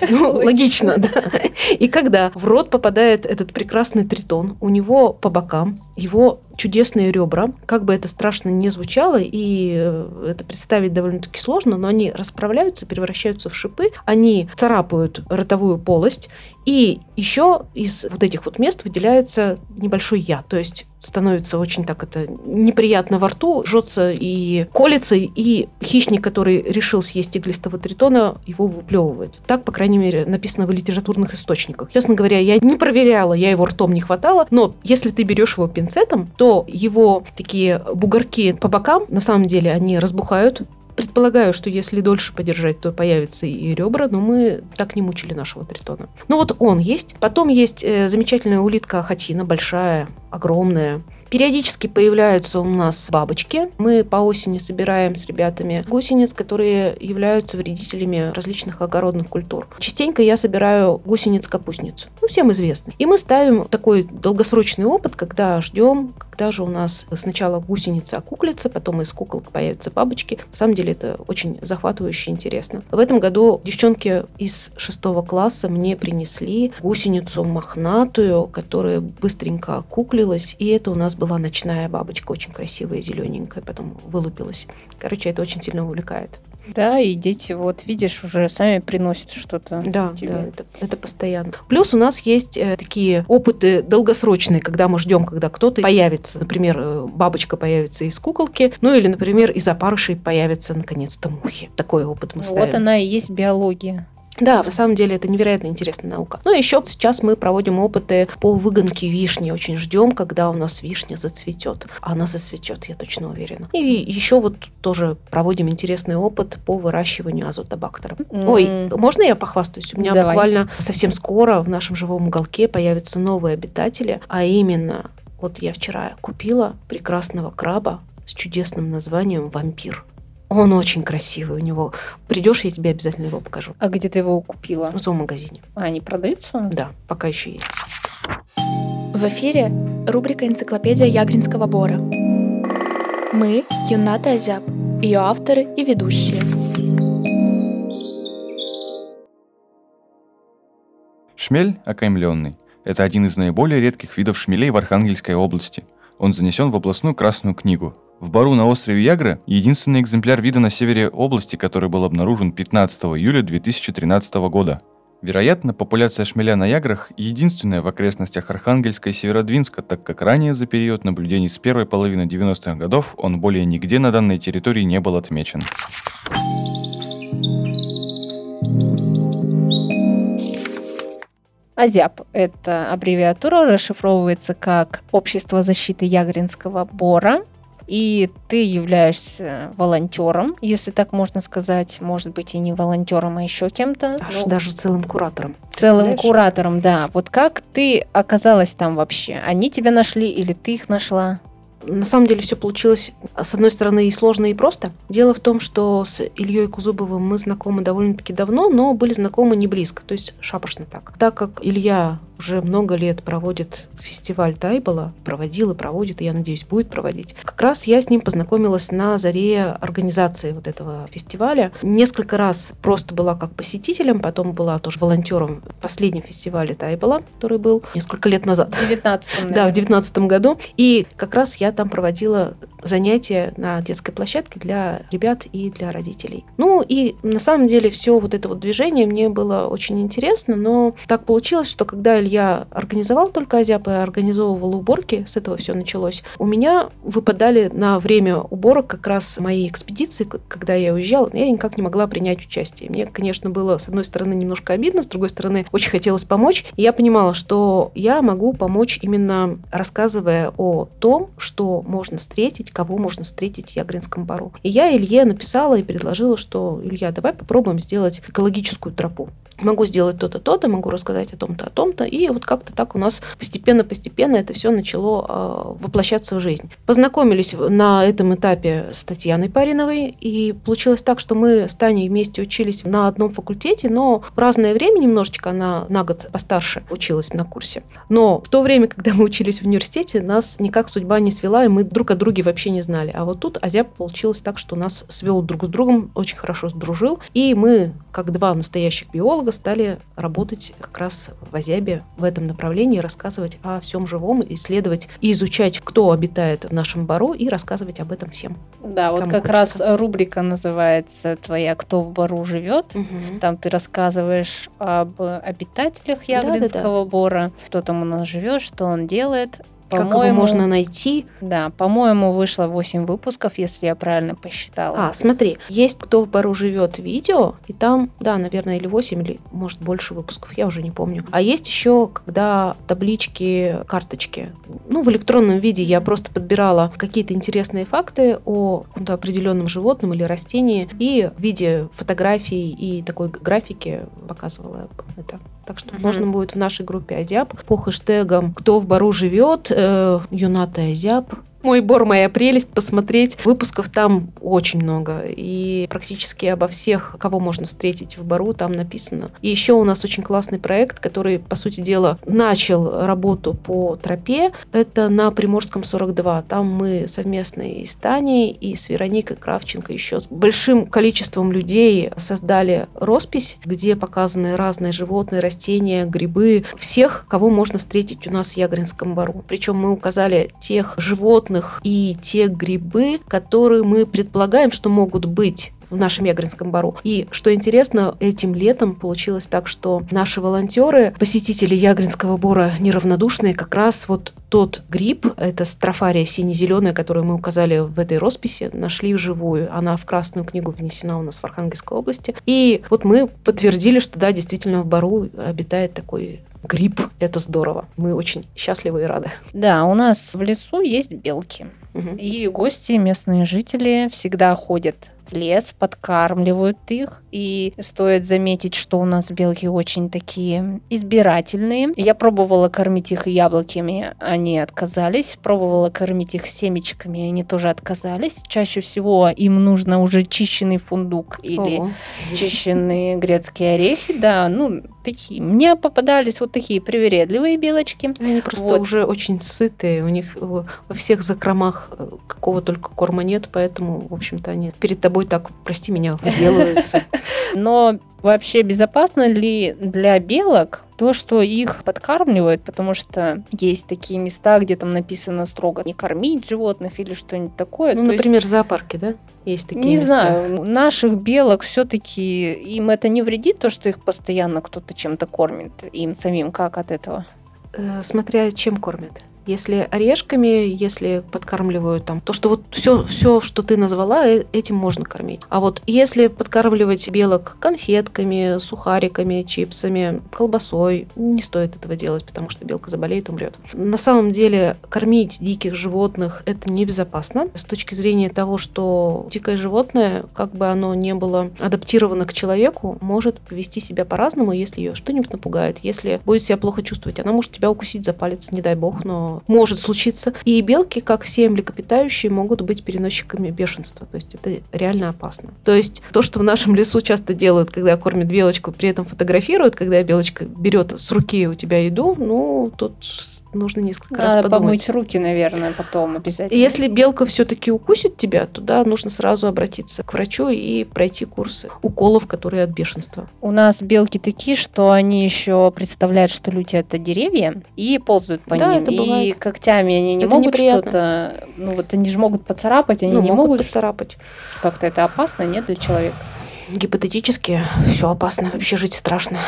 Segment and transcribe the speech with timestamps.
[0.10, 1.24] Ну, логично, да.
[1.72, 7.52] И когда в рот попадает этот прекрасный тритон, у него по бокам его чудесные ребра,
[7.66, 12.86] как бы это страшно не звучало, и э, это представить довольно-таки сложно, но они расправляются,
[12.86, 16.30] превращаются в шипы, они царапают ротовую полость,
[16.66, 22.04] и еще из вот этих вот мест выделяется небольшой яд, то есть становится очень так
[22.04, 28.68] это неприятно во рту, жжется и колется, и хищник, который решил съесть иглистого тритона, его
[28.68, 29.42] выплевывает.
[29.48, 31.92] Так, по крайней мере, написано в литературных источниках.
[31.94, 35.68] Честно говоря, я не проверяла, я его ртом не хватало, но если ты берешь его
[35.68, 40.64] пинцетом, то его такие бугорки по бокам, на самом деле, они разбухают,
[41.00, 45.64] Предполагаю, что если дольше подержать, то появятся и ребра, но мы так не мучили нашего
[45.64, 46.10] тритона.
[46.28, 47.16] Ну вот он есть.
[47.22, 51.02] Потом есть э, замечательная улитка Ахатина, большая, огромная.
[51.30, 53.70] Периодически появляются у нас бабочки.
[53.78, 59.70] Мы по осени собираем с ребятами гусениц, которые являются вредителями различных огородных культур.
[59.80, 62.08] Частенько я собираю гусениц-капустниц.
[62.22, 62.92] Ну, всем известно.
[62.98, 68.70] И мы ставим такой долгосрочный опыт, когда ждем, когда же у нас сначала гусеница окуклится,
[68.70, 70.36] потом из куколок появятся бабочки.
[70.36, 72.82] На самом деле это очень захватывающе интересно.
[72.92, 80.68] В этом году девчонки из шестого класса мне принесли гусеницу мохнатую, которая быстренько окуклилась, и
[80.68, 84.66] это у нас была ночная бабочка, очень красивая, зелененькая, потом вылупилась.
[84.98, 86.40] Короче, это очень сильно увлекает.
[86.74, 89.82] Да, и дети, вот видишь, уже сами приносят что-то.
[89.86, 90.30] Да, тебе.
[90.30, 91.52] да, это, это постоянно.
[91.68, 96.40] Плюс у нас есть э, такие опыты долгосрочные, когда мы ждем, когда кто-то появится.
[96.40, 101.70] Например, э, бабочка появится из куколки, ну или, например, из опарышей появится наконец-то мухи.
[101.76, 102.66] Такой опыт мы ставим.
[102.66, 104.08] Вот она и есть биология.
[104.40, 106.40] Да, на самом деле это невероятно интересная наука.
[106.46, 109.52] Ну, еще сейчас мы проводим опыты по выгонке вишни.
[109.52, 111.88] Очень ждем, когда у нас вишня зацветет.
[112.02, 113.70] А она зацветет, я точно уверена.
[113.74, 118.16] И еще вот тоже проводим интересный опыт по выращиванию азотобактера.
[118.16, 118.48] Mm.
[118.48, 119.94] Ой, можно я похвастаюсь?
[119.94, 120.36] У меня Давай.
[120.36, 126.14] буквально совсем скоро в нашем живом уголке появятся новые обитатели, а именно вот я вчера
[126.22, 130.04] купила прекрасного краба с чудесным названием «Вампир».
[130.50, 131.94] Он очень красивый у него.
[132.28, 133.76] Придешь, я тебе обязательно его покажу.
[133.78, 134.92] А где ты его купила?
[134.92, 135.62] В зоомагазине.
[135.76, 136.68] А они продаются?
[136.74, 137.68] Да, пока еще есть.
[139.14, 139.72] В эфире
[140.08, 142.00] рубрика «Энциклопедия Ягринского бора».
[143.32, 144.64] Мы– Юната Азяб,
[145.04, 146.42] ее авторы и ведущие.
[151.36, 155.84] Шмель окаймленный– это один из наиболее редких видов шмелей в Архангельской области.
[156.18, 160.70] Он занесен в областную Красную книгу– в Бару на острове Ягра единственный экземпляр вида на
[160.70, 164.80] севере области, который был обнаружен 15 июля 2013 года.
[165.22, 170.66] Вероятно, популяция шмеля на Яграх единственная в окрестностях Архангельска и Северодвинска, так как ранее за
[170.66, 175.18] период наблюдений с первой половины 90-х годов он более нигде на данной территории не был
[175.18, 175.62] отмечен.
[181.76, 187.44] АЗЯП– это аббревиатура, расшифровывается как Общество защиты Ягринского бора
[187.90, 193.70] и ты являешься волонтером, если так можно сказать, может быть и не волонтером, а еще
[193.70, 194.20] кем-то.
[194.22, 195.56] Аж ну, даже целым куратором.
[195.72, 197.10] Целым куратором, да.
[197.14, 199.42] Вот как ты оказалась там вообще?
[199.46, 201.40] Они тебя нашли или ты их нашла?
[201.84, 204.92] На самом деле все получилось, с одной стороны, и сложно, и просто.
[205.08, 209.68] Дело в том, что с Ильей Кузубовым мы знакомы довольно-таки давно, но были знакомы не
[209.68, 211.14] близко, то есть шапошно так.
[211.18, 216.64] Так как Илья уже много лет проводит фестиваль Тайбола, проводил и проводит, и я надеюсь,
[216.64, 217.36] будет проводить.
[217.44, 221.72] Как раз я с ним познакомилась на заре организации вот этого фестиваля.
[221.82, 227.58] Несколько раз просто была как посетителем, потом была тоже волонтером в последнем фестивале Тайбола, который
[227.58, 228.74] был несколько лет назад.
[228.74, 230.58] В 19 Да, в 19 году.
[230.78, 236.46] И как раз там проводила занятия на детской площадке для ребят и для родителей.
[236.58, 240.96] Ну и на самом деле все вот это вот движение мне было очень интересно, но
[241.08, 246.24] так получилось, что когда Илья организовал только Азиап и организовывал уборки, с этого все началось,
[246.38, 251.78] у меня выпадали на время уборок как раз мои экспедиции, когда я уезжала, я никак
[251.78, 252.90] не могла принять участие.
[252.90, 256.66] Мне, конечно, было, с одной стороны, немножко обидно, с другой стороны, очень хотелось помочь.
[256.76, 262.72] И я понимала, что я могу помочь именно рассказывая о том, что можно встретить встретить,
[262.72, 264.54] кого можно встретить в Ягринском бару.
[264.64, 269.30] И я Илье написала и предложила, что, Илья, давай попробуем сделать экологическую тропу
[269.64, 272.04] могу сделать то-то, то-то, могу рассказать о том-то, о том-то.
[272.06, 276.72] И вот как-то так у нас постепенно-постепенно это все начало э, воплощаться в жизнь.
[276.86, 282.42] Познакомились на этом этапе с Татьяной Париновой, и получилось так, что мы с Таней вместе
[282.42, 287.46] учились на одном факультете, но в разное время немножечко, она на год постарше училась на
[287.46, 287.84] курсе.
[288.10, 291.68] Но в то время, когда мы учились в университете, нас никак судьба не свела, и
[291.68, 293.12] мы друг о друге вообще не знали.
[293.16, 297.20] А вот тут Азяб получилось так, что нас свел друг с другом, очень хорошо сдружил,
[297.34, 303.00] и мы, как два настоящих биолога, стали работать как раз в Азябе в этом направлении,
[303.00, 308.12] рассказывать о всем живом, исследовать и изучать, кто обитает в нашем бару, и рассказывать об
[308.12, 308.58] этом всем.
[308.84, 309.84] Да, вот как хочется.
[309.84, 312.96] раз рубрика называется твоя «Кто в бару живет».
[312.96, 313.40] Угу.
[313.42, 317.06] Там ты рассказываешь об обитателях Яглинского да, да, да.
[317.06, 319.62] бора, кто там у нас живет, что он делает.
[319.90, 321.26] Как его можно найти?
[321.42, 325.10] Да, по-моему, вышло 8 выпусков, если я правильно посчитала.
[325.10, 329.40] А, смотри, есть «Кто в бару живет» видео, и там, да, наверное, или 8, или,
[329.52, 331.26] может, больше выпусков, я уже не помню.
[331.32, 334.52] А есть еще, когда таблички, карточки.
[334.90, 340.24] Ну, в электронном виде я просто подбирала какие-то интересные факты о каком-то определенном животном или
[340.24, 345.40] растении, и в виде фотографий и такой графики показывала это.
[345.70, 346.02] Так что mm-hmm.
[346.02, 351.32] можно будет в нашей группе Азяб по хэштегам «Кто в бару живет», э, «Юната Азяб»,
[351.62, 353.38] мой бор, моя прелесть, посмотреть.
[353.44, 355.24] Выпусков там очень много.
[355.26, 359.32] И практически обо всех, кого можно встретить в бару, там написано.
[359.42, 364.52] И еще у нас очень классный проект, который, по сути дела, начал работу по тропе.
[364.72, 366.44] Это на Приморском 42.
[366.44, 372.12] Там мы совместно и с Таней, и с Вероникой Кравченко еще с большим количеством людей
[372.18, 376.64] создали роспись, где показаны разные животные, растения, грибы.
[376.78, 379.44] Всех, кого можно встретить у нас в Ягринском бару.
[379.48, 385.72] Причем мы указали тех животных, животных и те грибы, которые мы предполагаем, что могут быть
[385.90, 386.98] в нашем Ягринском бару.
[387.04, 393.74] И что интересно, этим летом получилось так, что наши волонтеры, посетители Ягринского бора неравнодушные, как
[393.74, 399.76] раз вот тот гриб, это строфария сине-зеленая, которую мы указали в этой росписи, нашли вживую.
[399.76, 402.36] Она в Красную книгу внесена у нас в Архангельской области.
[402.46, 407.02] И вот мы подтвердили, что да, действительно в Бару обитает такой гриб.
[407.20, 407.88] Это здорово.
[407.98, 409.32] Мы очень счастливы и рады.
[409.54, 411.68] Да, у нас в лесу есть белки.
[411.94, 412.16] Угу.
[412.18, 417.22] И гости, местные жители всегда ходят в лес, подкармливают их.
[417.32, 421.90] И стоит заметить, что у нас белки очень такие избирательные.
[421.96, 425.38] Я пробовала кормить их яблоками, они отказались.
[425.42, 428.42] Пробовала кормить их семечками, они тоже отказались.
[428.48, 431.92] Чаще всего им нужно уже чищенный фундук или Ого.
[432.36, 434.20] чищенные грецкие орехи.
[434.20, 435.42] Да, ну, такие.
[435.42, 438.14] Мне попадались вот такие привередливые белочки.
[438.20, 438.82] Они просто вот.
[438.82, 440.04] уже очень сытые.
[440.04, 445.00] У них во всех закромах э, какого только корма нет, поэтому, в общем-то, они перед
[445.00, 447.04] тобой так, прости меня, выделываются.
[447.56, 454.60] Но вообще безопасно ли для белок то, что их подкармливают, потому что есть такие места,
[454.60, 457.96] где там написано строго не кормить животных или что-нибудь такое.
[457.96, 458.50] Ну, то например, есть...
[458.50, 459.14] зоопарки, да?
[459.46, 460.08] Есть такие Не места.
[460.08, 465.72] знаю, наших белок все-таки им это не вредит, то, что их постоянно кто-то чем-то кормит,
[465.94, 467.26] им самим как от этого?
[467.74, 469.24] Э, смотря чем кормят.
[469.46, 474.76] Если орешками, если подкармливают там, то что вот все, все, что ты назвала, э, этим
[474.76, 475.42] можно кормить.
[475.50, 482.66] А вот если подкармливать белок конфетками, сухариками, чипсами, колбасой, не стоит этого делать, потому что
[482.66, 483.56] белка заболеет, умрет.
[483.74, 490.26] На самом деле кормить диких животных это небезопасно с точки зрения того, что дикое животное,
[490.34, 495.32] как бы оно не было адаптировано к человеку, может повести себя по-разному, если ее что-нибудь
[495.32, 499.04] напугает, если будет себя плохо чувствовать, она может тебя укусить за палец, не дай бог,
[499.04, 500.34] но может случиться.
[500.46, 504.06] И белки, как все млекопитающие, могут быть переносчиками бешенства.
[504.06, 505.54] То есть это реально опасно.
[505.64, 509.76] То есть то, что в нашем лесу часто делают, когда кормят белочку, при этом фотографируют,
[509.76, 512.94] когда белочка берет с руки у тебя еду, ну, тут
[513.54, 514.62] нужно несколько Надо раз подумать.
[514.62, 516.58] помыть руки, наверное, потом обязательно.
[516.58, 521.70] Если белка все-таки укусит тебя, то да, нужно сразу обратиться к врачу и пройти курсы
[521.82, 523.28] уколов, которые от бешенства.
[523.42, 528.58] У нас белки такие, что они еще представляют, что люди это деревья и ползают по
[528.58, 528.84] да, ним.
[528.84, 529.36] Это бывает.
[529.36, 531.48] И когтями они не это могут что-то.
[531.58, 534.18] Ну вот они же могут поцарапать, они ну, не могут, могут поцарапать.
[534.62, 536.16] Как-то это опасно, нет, для человека?
[536.70, 539.40] Гипотетически все опасно, вообще жить страшно.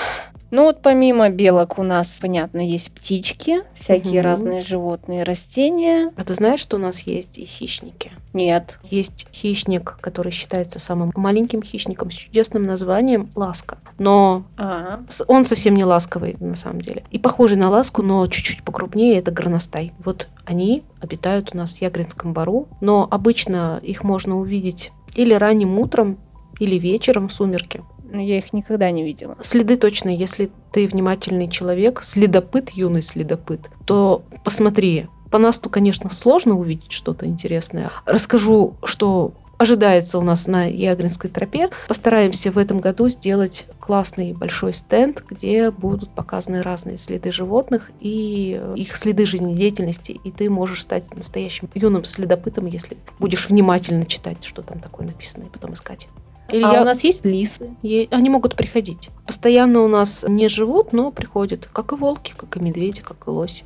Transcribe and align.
Ну 0.51 0.63
вот 0.65 0.81
помимо 0.81 1.29
белок 1.29 1.79
у 1.79 1.83
нас, 1.83 2.17
понятно, 2.21 2.59
есть 2.59 2.91
птички, 2.91 3.63
всякие 3.73 4.19
Мгм. 4.21 4.23
разные 4.29 4.61
животные, 4.61 5.23
растения. 5.23 6.11
А 6.17 6.23
ты 6.25 6.33
знаешь, 6.33 6.59
что 6.59 6.75
у 6.75 6.79
нас 6.79 6.99
есть 7.01 7.37
и 7.37 7.45
хищники? 7.45 8.11
Нет. 8.33 8.79
Есть 8.89 9.27
хищник, 9.33 9.97
который 10.01 10.31
считается 10.31 10.77
самым 10.79 11.11
маленьким 11.15 11.63
хищником 11.63 12.11
с 12.11 12.15
чудесным 12.15 12.65
названием 12.65 13.29
ласка. 13.35 13.77
Но 13.97 14.43
А, 14.57 14.99
с- 15.07 15.23
он 15.27 15.45
совсем 15.45 15.73
не 15.75 15.85
ласковый 15.85 16.35
на 16.39 16.55
самом 16.55 16.81
деле. 16.81 17.03
И 17.11 17.17
похожий 17.17 17.57
на 17.57 17.69
ласку, 17.69 18.01
но 18.03 18.27
чуть-чуть 18.27 18.63
покрупнее, 18.63 19.19
это 19.19 19.31
горностай. 19.31 19.93
Вот 20.03 20.27
они 20.45 20.83
обитают 20.99 21.51
у 21.53 21.57
нас 21.57 21.75
в 21.75 21.81
Ягринском 21.81 22.33
бару, 22.33 22.67
но 22.81 23.07
обычно 23.09 23.79
их 23.81 24.03
можно 24.03 24.37
увидеть 24.37 24.91
или 25.15 25.33
ранним 25.33 25.79
утром, 25.79 26.17
или 26.59 26.75
вечером 26.77 27.27
в 27.27 27.33
сумерки. 27.33 27.81
Ну, 28.11 28.19
я 28.19 28.37
их 28.37 28.53
никогда 28.53 28.91
не 28.91 29.03
видела. 29.03 29.37
Следы 29.39 29.77
точно, 29.77 30.09
если 30.09 30.51
ты 30.71 30.87
внимательный 30.87 31.49
человек, 31.49 32.03
следопыт, 32.03 32.71
юный 32.71 33.01
следопыт, 33.01 33.69
то 33.85 34.23
посмотри. 34.43 35.07
По 35.29 35.37
насту, 35.37 35.69
конечно, 35.69 36.13
сложно 36.13 36.57
увидеть 36.57 36.91
что-то 36.91 37.25
интересное. 37.25 37.89
Расскажу, 38.05 38.75
что 38.83 39.33
ожидается 39.57 40.17
у 40.17 40.21
нас 40.21 40.47
на 40.47 40.65
Ягринской 40.65 41.29
тропе. 41.29 41.69
Постараемся 41.87 42.51
в 42.51 42.57
этом 42.57 42.79
году 42.79 43.07
сделать 43.07 43.65
классный 43.79 44.33
большой 44.33 44.73
стенд, 44.73 45.23
где 45.29 45.69
будут 45.71 46.09
показаны 46.09 46.63
разные 46.63 46.97
следы 46.97 47.31
животных 47.31 47.91
и 47.99 48.59
их 48.75 48.95
следы 48.95 49.25
жизнедеятельности. 49.25 50.19
И 50.23 50.31
ты 50.31 50.49
можешь 50.49 50.81
стать 50.81 51.15
настоящим 51.15 51.69
юным 51.75 52.03
следопытом, 52.03 52.65
если 52.65 52.97
будешь 53.19 53.47
внимательно 53.47 54.05
читать, 54.05 54.43
что 54.43 54.63
там 54.63 54.79
такое 54.79 55.05
написано, 55.05 55.43
и 55.43 55.49
потом 55.49 55.73
искать. 55.73 56.07
Или 56.51 56.63
а 56.63 56.73
я- 56.73 56.81
у 56.81 56.85
нас 56.85 57.03
есть 57.03 57.25
лисы. 57.25 57.69
Е- 57.81 58.07
Они 58.11 58.29
могут 58.29 58.55
приходить. 58.55 59.09
Постоянно 59.25 59.81
у 59.81 59.87
нас 59.87 60.25
не 60.27 60.47
живут, 60.49 60.93
но 60.93 61.11
приходят. 61.11 61.67
Как 61.71 61.91
и 61.93 61.95
волки, 61.95 62.33
как 62.35 62.57
и 62.57 62.59
медведи, 62.59 63.01
как 63.01 63.27
и 63.27 63.29
лось. 63.29 63.63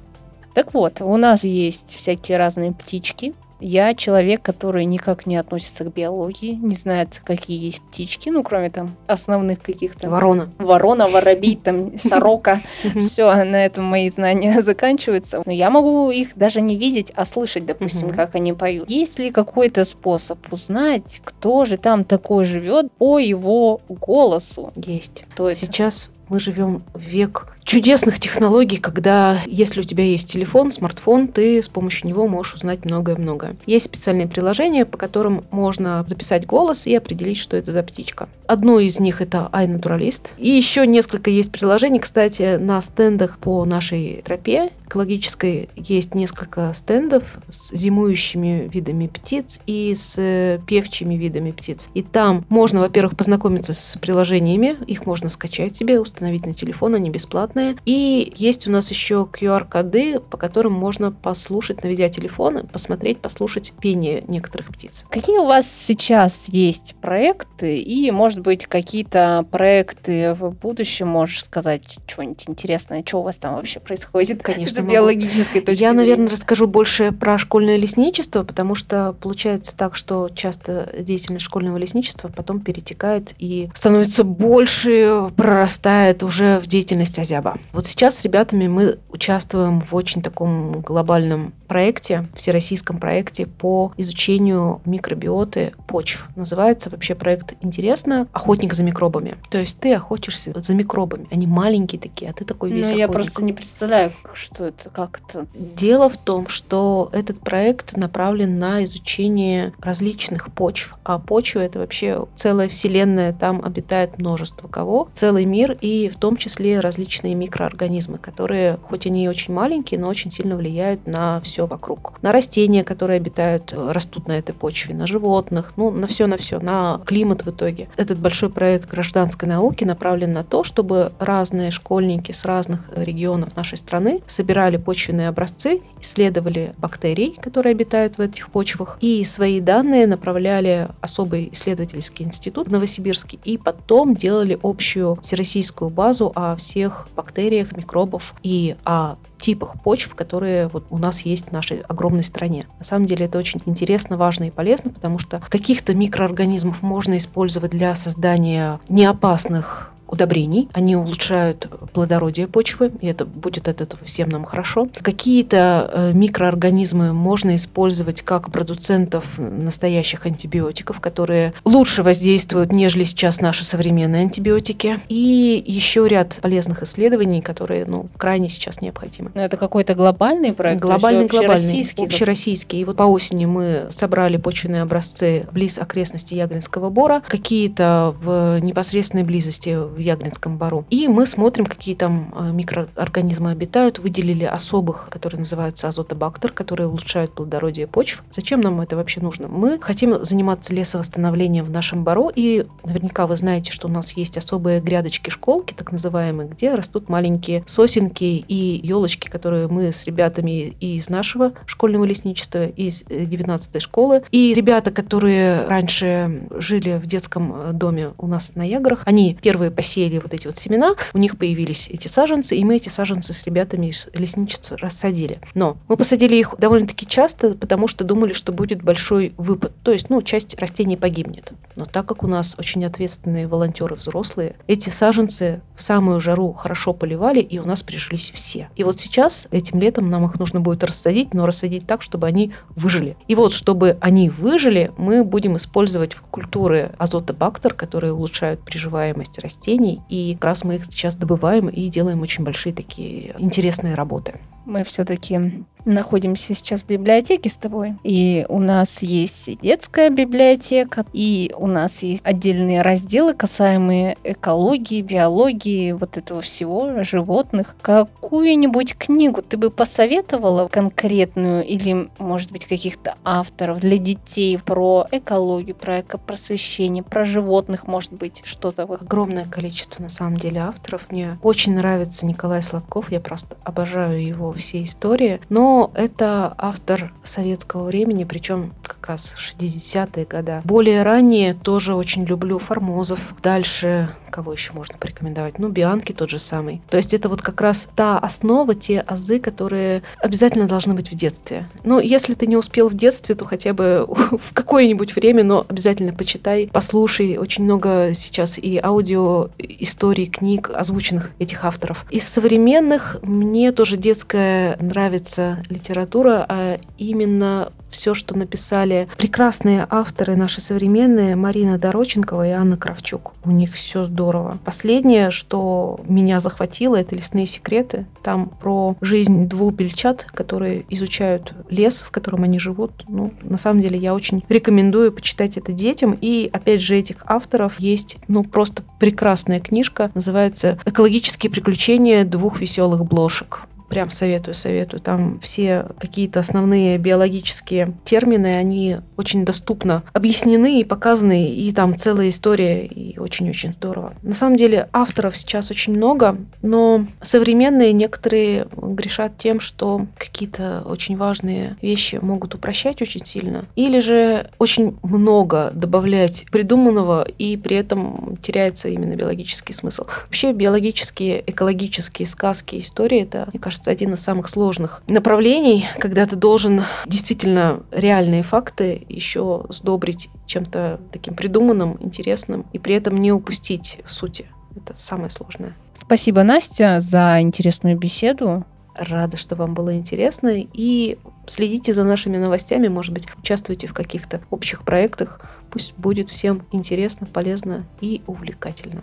Так 0.53 0.73
вот, 0.73 1.01
у 1.01 1.17
нас 1.17 1.43
есть 1.43 1.97
всякие 1.97 2.37
разные 2.37 2.71
птички. 2.71 3.33
Я 3.59 3.93
человек, 3.95 4.41
который 4.41 4.85
никак 4.85 5.25
не 5.25 5.37
относится 5.37 5.83
к 5.83 5.93
биологии, 5.93 6.53
не 6.53 6.75
знает, 6.75 7.21
какие 7.23 7.63
есть 7.63 7.81
птички, 7.81 8.29
ну, 8.29 8.43
кроме 8.43 8.69
там 8.69 8.95
основных 9.07 9.61
каких-то. 9.61 10.09
Ворона. 10.09 10.49
Ворона, 10.57 11.07
воробей, 11.07 11.55
там, 11.55 11.97
сорока. 11.97 12.61
Все, 12.95 13.33
на 13.43 13.65
этом 13.65 13.85
мои 13.85 14.09
знания 14.09 14.61
заканчиваются. 14.61 15.41
Но 15.45 15.51
я 15.51 15.69
могу 15.69 16.11
их 16.11 16.35
даже 16.35 16.61
не 16.61 16.75
видеть, 16.75 17.11
а 17.15 17.25
слышать, 17.25 17.65
допустим, 17.65 18.09
как 18.09 18.35
они 18.35 18.53
поют. 18.53 18.89
Есть 18.89 19.19
ли 19.19 19.31
какой-то 19.31 19.85
способ 19.85 20.39
узнать, 20.51 21.21
кто 21.23 21.65
же 21.65 21.77
там 21.77 22.03
такой 22.03 22.45
живет 22.45 22.91
по 22.93 23.19
его 23.19 23.79
голосу? 23.87 24.71
Есть. 24.75 25.23
То 25.35 25.47
есть 25.47 25.59
Сейчас 25.59 26.11
мы 26.27 26.39
живем 26.39 26.83
в 26.93 27.01
век 27.01 27.55
чудесных 27.63 28.19
технологий, 28.19 28.77
когда 28.77 29.37
если 29.45 29.79
у 29.79 29.83
тебя 29.83 30.03
есть 30.03 30.31
телефон, 30.31 30.71
смартфон, 30.71 31.27
ты 31.27 31.61
с 31.61 31.67
помощью 31.67 32.07
него 32.07 32.27
можешь 32.27 32.55
узнать 32.55 32.85
многое-многое. 32.85 33.44
Есть 33.65 33.85
специальные 33.85 34.27
приложения, 34.27 34.85
по 34.85 34.97
которым 34.97 35.43
можно 35.51 36.03
записать 36.07 36.45
голос 36.45 36.87
и 36.87 36.95
определить, 36.95 37.37
что 37.37 37.57
это 37.57 37.71
за 37.71 37.83
птичка. 37.83 38.29
Одно 38.47 38.79
из 38.79 38.99
них 38.99 39.21
это 39.21 39.49
iNaturalist. 39.53 40.27
И 40.37 40.49
еще 40.49 40.85
несколько 40.87 41.29
есть 41.29 41.51
приложений. 41.51 41.99
Кстати, 41.99 42.57
на 42.57 42.81
стендах 42.81 43.37
по 43.39 43.65
нашей 43.65 44.21
тропе 44.23 44.71
экологической 44.85 45.69
есть 45.75 46.15
несколько 46.15 46.73
стендов 46.73 47.37
с 47.47 47.75
зимующими 47.75 48.69
видами 48.71 49.07
птиц 49.07 49.59
и 49.65 49.93
с 49.93 50.15
э, 50.17 50.59
певчими 50.65 51.15
видами 51.15 51.51
птиц. 51.51 51.89
И 51.93 52.01
там 52.01 52.45
можно, 52.49 52.79
во-первых, 52.79 53.17
познакомиться 53.17 53.73
с 53.73 53.97
приложениями, 53.99 54.77
их 54.87 55.05
можно 55.05 55.29
скачать 55.29 55.75
себе, 55.75 55.99
установить 55.99 56.45
на 56.45 56.53
телефон, 56.53 56.95
они 56.95 57.09
бесплатные. 57.09 57.75
И 57.85 58.33
есть 58.35 58.67
у 58.67 58.71
нас 58.71 58.89
еще 58.89 59.27
QR-коды, 59.31 60.19
по 60.19 60.37
которым 60.37 60.73
можно 60.73 61.11
послушать, 61.11 61.83
наведя 61.83 62.09
телефон, 62.09 62.67
посмотреть, 62.67 63.19
послушать 63.19 63.73
пение 63.79 64.23
некоторых 64.27 64.69
птиц. 64.69 65.05
Какие 65.09 65.37
у 65.37 65.45
вас 65.45 65.69
сейчас 65.69 66.47
есть 66.47 66.95
проекты 67.01 67.79
и, 67.79 68.11
может 68.11 68.39
быть, 68.39 68.65
какие-то 68.67 69.45
проекты 69.51 70.33
в 70.33 70.51
будущем, 70.51 71.07
можешь 71.07 71.43
сказать 71.43 71.97
что-нибудь 72.07 72.43
интересное, 72.47 73.03
что 73.05 73.19
у 73.19 73.23
вас 73.23 73.37
там 73.37 73.55
вообще 73.55 73.79
происходит? 73.79 74.43
Конечно, 74.43 74.74
с 74.75 74.83
могу. 74.83 74.91
биологической 74.93 75.61
точки 75.61 75.81
Я, 75.81 75.93
наверное, 75.93 76.27
зрения? 76.27 76.31
расскажу 76.31 76.67
больше 76.67 77.11
про 77.11 77.37
школьное 77.37 77.77
лесничество, 77.77 78.43
потому 78.43 78.75
что 78.75 79.15
получается 79.21 79.75
так, 79.75 79.95
что 79.95 80.29
часто 80.33 80.91
деятельность 80.99 81.45
школьного 81.45 81.77
лесничества 81.77 82.29
потом 82.29 82.59
перетекает 82.59 83.33
и 83.39 83.69
становится 83.73 84.23
больше, 84.23 85.29
прорастает 85.35 86.23
уже 86.23 86.59
в 86.59 86.67
деятельность 86.67 87.17
Азяба. 87.19 87.57
Вот 87.73 87.85
сейчас 87.85 88.17
с 88.17 88.23
ребятами 88.23 88.67
мы 88.67 88.99
участвуем 89.09 89.81
в 89.81 89.93
очень 89.95 90.21
таком 90.21 90.81
глобальном 90.81 91.53
проекте, 91.67 92.27
всероссийском 92.35 92.99
проекте 92.99 93.45
по 93.47 93.91
изучению 93.97 94.81
микробиоты 94.85 95.73
почв. 95.87 96.27
Называется 96.35 96.89
вообще 96.89 97.15
проект 97.15 97.53
интересно 97.61 98.27
«Охотник 98.33 98.73
за 98.73 98.83
микробами». 98.83 99.35
То 99.49 99.57
есть 99.59 99.79
ты 99.79 99.93
охотишься 99.93 100.53
за 100.55 100.73
микробами. 100.73 101.27
Они 101.31 101.47
маленькие 101.47 101.99
такие, 101.99 102.29
а 102.29 102.33
ты 102.33 102.45
такой 102.45 102.71
весь 102.71 102.89
Ну, 102.89 102.97
я 102.97 103.05
охотник. 103.05 103.23
просто 103.23 103.43
не 103.43 103.53
представляю, 103.53 104.13
что 104.33 104.64
это, 104.67 104.89
как 104.89 105.21
это. 105.27 105.47
Дело 105.53 106.09
в 106.09 106.17
том, 106.17 106.47
что 106.47 107.09
этот 107.11 107.39
проект 107.39 107.95
направлен 107.97 108.59
на 108.59 108.83
изучение 108.83 109.73
различных 109.79 110.51
почв. 110.51 110.95
А 111.03 111.19
почва— 111.19 111.59
это 111.61 111.79
вообще 111.79 112.25
целая 112.35 112.67
вселенная, 112.69 113.33
там 113.33 113.61
обитает 113.63 114.17
множество 114.17 114.67
кого, 114.67 115.09
целый 115.13 115.45
мир, 115.45 115.77
и 115.81 116.09
в 116.09 116.17
том 116.17 116.37
числе 116.37 116.79
различные 116.79 117.35
микроорганизмы, 117.35 118.17
которые, 118.17 118.77
хоть 118.83 119.05
они 119.05 119.25
и 119.25 119.27
очень 119.27 119.53
маленькие, 119.53 119.99
но 119.99 120.07
очень 120.07 120.31
сильно 120.31 120.55
влияют 120.55 121.07
на 121.07 121.39
все 121.41 121.67
вокруг. 121.67 122.13
На 122.21 122.31
растения, 122.31 122.83
которые 122.83 123.17
обитают, 123.17 123.73
растут 123.73 124.27
на 124.27 124.33
этой 124.37 124.53
почве, 124.53 124.95
на 124.95 125.07
животных, 125.07 125.73
ну, 125.77 125.91
на 125.91 126.07
все, 126.07 126.27
на 126.27 126.37
все, 126.37 126.59
на 126.59 127.01
климат 127.05 127.45
в 127.45 127.49
итоге. 127.49 127.87
Этот 127.97 128.19
большой 128.19 128.49
проект 128.49 128.89
гражданской 128.89 129.47
науки 129.47 129.83
направлен 129.83 130.33
на 130.33 130.43
то, 130.43 130.63
чтобы 130.63 131.11
разные 131.19 131.71
школьники 131.71 132.31
с 132.31 132.45
разных 132.45 132.89
регионов 132.95 133.55
нашей 133.55 133.77
страны 133.77 134.21
собирали 134.55 134.77
почвенные 134.77 135.27
образцы, 135.27 135.81
исследовали 135.99 136.73
бактерий, 136.77 137.35
которые 137.41 137.71
обитают 137.71 138.17
в 138.17 138.21
этих 138.21 138.49
почвах, 138.49 138.97
и 139.01 139.21
свои 139.25 139.59
данные 139.59 140.07
направляли 140.07 140.87
особый 141.01 141.49
исследовательский 141.51 142.25
институт 142.25 142.69
в 142.69 142.71
Новосибирске, 142.71 143.37
и 143.43 143.57
потом 143.57 144.15
делали 144.15 144.57
общую 144.63 145.19
всероссийскую 145.21 145.89
базу 145.89 146.31
о 146.35 146.55
всех 146.55 147.09
бактериях, 147.17 147.75
микробов 147.75 148.33
и 148.43 148.77
о 148.85 149.15
типах 149.39 149.75
почв, 149.83 150.15
которые 150.15 150.69
вот 150.69 150.85
у 150.89 150.97
нас 150.97 151.21
есть 151.21 151.49
в 151.49 151.51
нашей 151.51 151.81
огромной 151.81 152.23
стране. 152.23 152.65
На 152.77 152.85
самом 152.85 153.07
деле 153.07 153.25
это 153.25 153.37
очень 153.37 153.61
интересно, 153.65 154.15
важно 154.15 154.45
и 154.45 154.51
полезно, 154.51 154.89
потому 154.89 155.19
что 155.19 155.41
каких-то 155.49 155.93
микроорганизмов 155.93 156.81
можно 156.81 157.17
использовать 157.17 157.71
для 157.71 157.93
создания 157.95 158.79
неопасных 158.87 159.91
удобрений. 160.07 160.69
Они 160.73 160.95
улучшают 160.95 161.67
плодородие 161.93 162.47
почвы, 162.47 162.91
и 163.01 163.07
это 163.07 163.25
будет 163.25 163.67
от 163.67 163.81
этого 163.81 164.05
всем 164.05 164.29
нам 164.29 164.45
хорошо. 164.45 164.87
Какие-то 165.01 165.89
э, 165.91 166.11
микроорганизмы 166.13 167.13
можно 167.13 167.55
использовать 167.55 168.21
как 168.21 168.51
продуцентов 168.51 169.25
настоящих 169.37 170.25
антибиотиков, 170.25 170.99
которые 170.99 171.53
лучше 171.63 172.03
воздействуют, 172.03 172.71
нежели 172.71 173.03
сейчас 173.03 173.41
наши 173.41 173.63
современные 173.63 174.23
антибиотики. 174.23 174.99
И 175.09 175.63
еще 175.65 176.07
ряд 176.07 176.39
полезных 176.41 176.83
исследований, 176.83 177.41
которые 177.41 177.85
ну, 177.85 178.07
крайне 178.17 178.49
сейчас 178.49 178.81
необходимы. 178.81 179.31
Ну, 179.33 179.41
это 179.41 179.57
какой-то 179.57 179.95
глобальный 179.95 180.53
проект? 180.53 180.81
Глобальный, 180.81 181.25
глобальный, 181.25 181.55
общероссийский? 181.55 182.05
общероссийский. 182.05 182.81
И 182.81 182.85
вот 182.85 182.97
по 182.97 183.03
осени 183.03 183.45
мы 183.45 183.87
собрали 183.89 184.37
почвенные 184.37 184.83
образцы 184.83 185.47
близ 185.51 185.79
окрестностей 185.79 186.37
Ягринского 186.37 186.89
бора, 186.89 187.21
какие-то 187.27 188.15
в 188.21 188.59
непосредственной 188.59 189.23
близости 189.23 189.77
в 189.95 189.99
Ягринском 189.99 190.57
бору. 190.57 190.85
И 190.89 191.07
мы 191.07 191.25
смотрим, 191.25 191.65
какие 191.65 191.95
там 191.95 192.33
э, 192.35 192.51
микроорганизмы 192.51 193.51
обитают, 193.51 193.99
выделили 193.99 194.43
особых, 194.43 195.07
которые 195.09 195.39
называются 195.39 195.87
азотобактер, 195.87 196.51
которые 196.51 196.87
улучшают 196.87 197.31
плодородие 197.31 197.87
почв. 197.87 198.23
Зачем 198.29 198.61
нам 198.61 198.81
это 198.81 198.95
вообще 198.95 199.21
нужно? 199.21 199.47
Мы 199.47 199.79
хотим 199.79 200.23
заниматься 200.23 200.73
лесовосстановлением 200.73 201.65
в 201.65 201.69
нашем 201.69 202.03
бору, 202.03 202.31
и 202.33 202.65
наверняка 202.83 203.27
вы 203.27 203.37
знаете, 203.37 203.71
что 203.71 203.87
у 203.87 203.91
нас 203.91 204.11
есть 204.13 204.37
особые 204.37 204.81
грядочки-школки, 204.81 205.73
так 205.73 205.91
называемые, 205.91 206.49
где 206.49 206.75
растут 206.75 207.09
маленькие 207.09 207.63
сосенки 207.67 208.23
и 208.23 208.81
елочки, 208.83 209.29
которые 209.29 209.67
мы 209.67 209.91
с 209.91 210.05
ребятами 210.05 210.75
из 210.79 211.09
нашего 211.09 211.53
школьного 211.65 212.03
лесничества, 212.05 212.65
из 212.65 213.03
19 213.03 213.81
школы, 213.81 214.23
и 214.31 214.53
ребята, 214.53 214.91
которые 214.91 215.65
раньше 215.67 216.47
жили 216.51 216.99
в 217.01 217.05
детском 217.07 217.53
э, 217.53 217.73
доме 217.73 218.11
у 218.17 218.27
нас 218.27 218.51
на 218.55 218.67
Яграх, 218.67 219.01
они 219.05 219.37
первые 219.41 219.71
посеяли 219.71 219.84
посеяли 219.85 220.17
вот 220.17 220.33
эти 220.33 220.47
вот 220.47 220.57
семена, 220.57 220.95
у 221.13 221.19
них 221.19 221.37
появились 221.37 221.87
эти 221.91 222.07
саженцы, 222.07 222.55
и 222.55 222.63
мы 222.63 222.77
эти 222.77 222.89
саженцы 222.89 223.33
с 223.33 223.43
ребятами 223.43 223.87
из 223.87 224.07
лесничества 224.13 224.77
рассадили. 224.77 225.39
Но 225.53 225.77
мы 225.87 225.95
посадили 225.95 226.35
их 226.35 226.55
довольно-таки 226.57 227.05
часто, 227.05 227.51
потому 227.51 227.87
что 227.87 228.03
думали, 228.03 228.33
что 228.33 228.51
будет 228.51 228.81
большой 228.81 229.33
выпад. 229.37 229.73
То 229.83 229.91
есть, 229.91 230.09
ну, 230.09 230.23
часть 230.23 230.57
растений 230.59 230.97
погибнет. 230.97 231.51
Но 231.75 231.85
так 231.85 232.07
как 232.07 232.23
у 232.23 232.27
нас 232.27 232.55
очень 232.57 232.83
ответственные 232.83 233.47
волонтеры 233.47 233.95
взрослые, 233.95 234.55
эти 234.65 234.89
саженцы 234.89 235.61
в 235.77 235.83
самую 235.83 236.19
жару 236.19 236.51
хорошо 236.53 236.93
поливали, 236.93 237.41
и 237.41 237.59
у 237.59 237.65
нас 237.65 237.83
прижились 237.83 238.31
все. 238.33 238.69
И 238.75 238.83
вот 238.83 238.99
сейчас, 238.99 239.47
этим 239.51 239.79
летом, 239.79 240.09
нам 240.09 240.25
их 240.25 240.39
нужно 240.39 240.61
будет 240.61 240.83
рассадить, 240.83 241.35
но 241.35 241.45
рассадить 241.45 241.85
так, 241.85 242.01
чтобы 242.01 242.25
они 242.25 242.53
выжили. 242.75 243.17
И 243.27 243.35
вот, 243.35 243.53
чтобы 243.53 243.97
они 244.01 244.31
выжили, 244.31 244.91
мы 244.97 245.23
будем 245.23 245.57
использовать 245.57 246.15
культуры 246.15 246.91
азотобактер, 246.97 247.75
которые 247.75 248.13
улучшают 248.13 248.61
приживаемость 248.61 249.37
растений, 249.39 249.74
и 250.09 250.35
как 250.35 250.45
раз 250.45 250.63
мы 250.63 250.75
их 250.75 250.85
сейчас 250.85 251.15
добываем 251.15 251.67
и 251.67 251.89
делаем 251.89 252.21
очень 252.21 252.43
большие 252.43 252.73
такие 252.73 253.35
интересные 253.37 253.95
работы. 253.95 254.39
Мы 254.65 254.83
все-таки 254.83 255.63
находимся 255.85 256.53
сейчас 256.53 256.81
в 256.81 256.87
библиотеке 256.87 257.49
с 257.49 257.55
тобой, 257.55 257.95
и 258.03 258.45
у 258.49 258.59
нас 258.59 259.01
есть 259.01 259.59
детская 259.61 260.09
библиотека, 260.09 261.05
и 261.13 261.53
у 261.57 261.67
нас 261.67 262.03
есть 262.03 262.21
отдельные 262.25 262.81
разделы, 262.81 263.33
касаемые 263.33 264.17
экологии, 264.23 265.01
биологии, 265.01 265.91
вот 265.91 266.17
этого 266.17 266.41
всего, 266.41 267.03
животных. 267.03 267.75
Какую-нибудь 267.81 268.95
книгу 268.97 269.41
ты 269.41 269.57
бы 269.57 269.69
посоветовала 269.69 270.67
конкретную 270.67 271.63
или, 271.63 272.09
может 272.17 272.51
быть, 272.51 272.65
каких-то 272.65 273.15
авторов 273.23 273.79
для 273.79 273.97
детей 273.97 274.57
про 274.57 275.07
экологию, 275.11 275.75
про 275.75 276.01
экопросвещение, 276.01 277.03
про 277.03 277.25
животных, 277.25 277.87
может 277.87 278.13
быть, 278.13 278.41
что-то 278.45 278.85
вот? 278.85 279.01
Огромное 279.01 279.45
количество, 279.45 280.01
на 280.01 280.09
самом 280.09 280.37
деле, 280.37 280.61
авторов. 280.61 281.07
Мне 281.11 281.37
очень 281.43 281.75
нравится 281.75 282.25
Николай 282.25 282.61
Сладков, 282.61 283.11
я 283.11 283.19
просто 283.19 283.55
обожаю 283.63 284.25
его 284.25 284.51
все 284.51 284.83
истории, 284.83 285.39
но 285.49 285.74
это 285.93 286.53
автор 286.57 287.11
советского 287.23 287.85
времени, 287.85 288.23
причем 288.23 288.73
как 288.83 289.07
раз 289.07 289.35
60-е 289.37 290.25
годы. 290.25 290.61
Более 290.63 291.03
ранее 291.03 291.53
тоже 291.53 291.95
очень 291.95 292.25
люблю 292.25 292.59
Формозов. 292.59 293.33
Дальше 293.41 294.09
кого 294.35 294.51
еще 294.51 294.73
можно 294.73 294.97
порекомендовать? 294.97 295.59
Ну, 295.59 295.69
Бианки 295.69 296.11
тот 296.11 296.29
же 296.29 296.39
самый. 296.39 296.81
То 296.89 296.97
есть 296.97 297.13
это 297.13 297.29
вот 297.29 297.41
как 297.41 297.61
раз 297.61 297.87
та 297.95 298.19
основа, 298.19 298.75
те 298.75 298.99
азы, 298.99 299.39
которые 299.39 300.03
обязательно 300.17 300.67
должны 300.67 300.93
быть 300.93 301.09
в 301.09 301.15
детстве. 301.15 301.69
Ну, 301.85 302.01
если 302.01 302.33
ты 302.33 302.45
не 302.45 302.57
успел 302.57 302.89
в 302.89 302.95
детстве, 302.95 303.35
то 303.35 303.45
хотя 303.45 303.71
бы 303.73 304.05
в 304.09 304.53
какое-нибудь 304.53 305.15
время, 305.15 305.45
но 305.45 305.65
обязательно 305.69 306.11
почитай, 306.11 306.69
послушай. 306.71 307.37
Очень 307.37 307.63
много 307.63 308.11
сейчас 308.13 308.57
и 308.57 308.77
аудио 308.77 309.51
историй, 309.57 310.25
книг, 310.25 310.69
озвученных 310.75 311.31
этих 311.39 311.63
авторов. 311.63 312.05
Из 312.11 312.27
современных 312.27 313.15
мне 313.21 313.71
тоже 313.71 313.95
детская 313.95 314.75
нравится 314.81 315.63
литература, 315.69 316.45
а 316.47 316.77
именно 316.97 317.69
все, 317.95 318.13
что 318.13 318.37
написали 318.37 319.07
прекрасные 319.17 319.87
авторы 319.89 320.35
наши 320.35 320.59
современные, 320.59 321.35
Марина 321.35 321.77
Дороченкова 321.77 322.47
и 322.47 322.51
Анна 322.51 322.75
Кравчук. 322.75 323.33
У 323.45 323.51
них 323.51 323.73
все 323.73 324.03
здорово. 324.03 324.59
Последнее, 324.65 325.31
что 325.31 325.99
меня 326.07 326.39
захватило, 326.39 326.97
это 326.97 327.15
«Лесные 327.15 327.45
секреты». 327.45 328.05
Там 328.21 328.49
про 328.49 328.95
жизнь 329.01 329.47
двух 329.47 329.73
бельчат, 329.73 330.25
которые 330.25 330.85
изучают 330.89 331.53
лес, 331.69 332.01
в 332.01 332.11
котором 332.11 332.43
они 332.43 332.59
живут. 332.59 333.05
Ну, 333.07 333.33
на 333.41 333.57
самом 333.57 333.81
деле, 333.81 333.97
я 333.97 334.13
очень 334.13 334.43
рекомендую 334.49 335.13
почитать 335.13 335.57
это 335.57 335.71
детям. 335.71 336.17
И, 336.19 336.49
опять 336.51 336.81
же, 336.81 336.97
этих 336.97 337.23
авторов 337.27 337.79
есть, 337.79 338.17
ну, 338.27 338.43
просто 338.43 338.83
прекрасная 338.99 339.59
книжка. 339.59 340.11
Называется 340.15 340.79
«Экологические 340.85 341.49
приключения 341.49 342.25
двух 342.25 342.59
веселых 342.59 343.05
блошек». 343.05 343.61
Прям 343.95 344.09
советую, 344.09 344.55
советую. 344.55 344.99
Там 344.99 345.39
все 345.39 345.85
какие-то 345.99 346.41
основные 346.41 346.97
биологические 346.97 347.93
термины, 348.03 348.47
они 348.47 348.97
очень 349.15 349.45
доступно 349.45 350.03
объяснены 350.11 350.81
и 350.81 350.83
показаны, 350.83 351.47
и 351.47 351.71
там 351.71 351.95
целая 351.95 352.27
история, 352.27 352.85
и 352.85 353.17
очень-очень 353.17 353.71
здорово. 353.71 354.13
На 354.21 354.35
самом 354.35 354.57
деле 354.57 354.89
авторов 354.91 355.37
сейчас 355.37 355.71
очень 355.71 355.95
много, 355.95 356.35
но 356.61 357.07
современные 357.21 357.93
некоторые 357.93 358.67
грешат 358.75 359.37
тем, 359.37 359.61
что 359.61 360.07
какие-то 360.17 360.83
очень 360.85 361.15
важные 361.15 361.77
вещи 361.81 362.19
могут 362.21 362.53
упрощать 362.53 363.01
очень 363.01 363.23
сильно, 363.23 363.63
или 363.77 363.99
же 363.99 364.49
очень 364.59 364.97
много 365.03 365.71
добавлять 365.73 366.43
придуманного, 366.51 367.25
и 367.37 367.55
при 367.55 367.77
этом 367.77 368.35
теряется 368.41 368.89
именно 368.89 369.15
биологический 369.15 369.71
смысл. 369.71 370.03
Вообще 370.25 370.51
биологические, 370.51 371.49
экологические 371.49 372.27
сказки, 372.27 372.77
истории, 372.77 373.21
это, 373.21 373.47
мне 373.53 373.61
кажется, 373.61 373.84
кажется, 373.85 373.91
один 373.91 374.13
из 374.13 374.19
самых 374.21 374.49
сложных 374.49 375.01
направлений, 375.07 375.85
когда 375.99 376.25
ты 376.25 376.35
должен 376.35 376.83
действительно 377.05 377.83
реальные 377.91 378.43
факты 378.43 379.05
еще 379.09 379.65
сдобрить 379.69 380.29
чем-то 380.45 380.99
таким 381.11 381.35
придуманным, 381.35 381.97
интересным, 381.99 382.65
и 382.73 382.79
при 382.79 382.95
этом 382.95 383.17
не 383.17 383.31
упустить 383.31 383.99
сути. 384.05 384.45
Это 384.75 384.93
самое 384.97 385.29
сложное. 385.29 385.73
Спасибо, 386.01 386.43
Настя, 386.43 386.99
за 387.01 387.37
интересную 387.41 387.97
беседу. 387.97 388.65
Рада, 388.95 389.37
что 389.37 389.55
вам 389.55 389.73
было 389.73 389.93
интересно. 389.95 390.51
И 390.53 391.17
следите 391.47 391.93
за 391.93 392.03
нашими 392.03 392.37
новостями, 392.37 392.87
может 392.87 393.13
быть, 393.13 393.27
участвуйте 393.37 393.87
в 393.87 393.93
каких-то 393.93 394.41
общих 394.49 394.83
проектах. 394.83 395.41
Пусть 395.69 395.93
будет 395.97 396.29
всем 396.29 396.61
интересно, 396.71 397.27
полезно 397.27 397.85
и 398.01 398.21
увлекательно. 398.27 399.01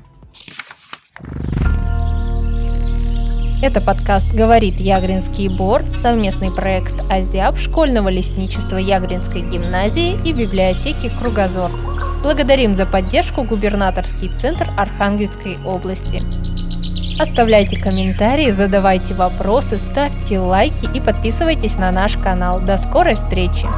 Это 3.62 3.80
подкаст 3.80 4.26
«Говорит 4.26 4.80
Ягринский 4.80 5.46
бор», 5.46 5.84
совместный 5.92 6.50
проект 6.50 6.94
«Азиаб» 7.08 7.56
школьного 7.56 8.08
лесничества 8.08 8.76
Ягринской 8.76 9.42
гимназии 9.42 10.18
и 10.24 10.32
библиотеки 10.32 11.08
«Кругозор». 11.20 11.70
Благодарим 12.24 12.76
за 12.76 12.86
поддержку 12.86 13.44
губернаторский 13.44 14.30
центр 14.30 14.68
Архангельской 14.76 15.58
области. 15.64 16.20
Оставляйте 17.22 17.80
комментарии, 17.80 18.50
задавайте 18.50 19.14
вопросы, 19.14 19.78
ставьте 19.78 20.40
лайки 20.40 20.88
и 20.92 21.00
подписывайтесь 21.00 21.76
на 21.76 21.92
наш 21.92 22.16
канал. 22.16 22.58
До 22.58 22.76
скорой 22.76 23.14
встречи! 23.14 23.68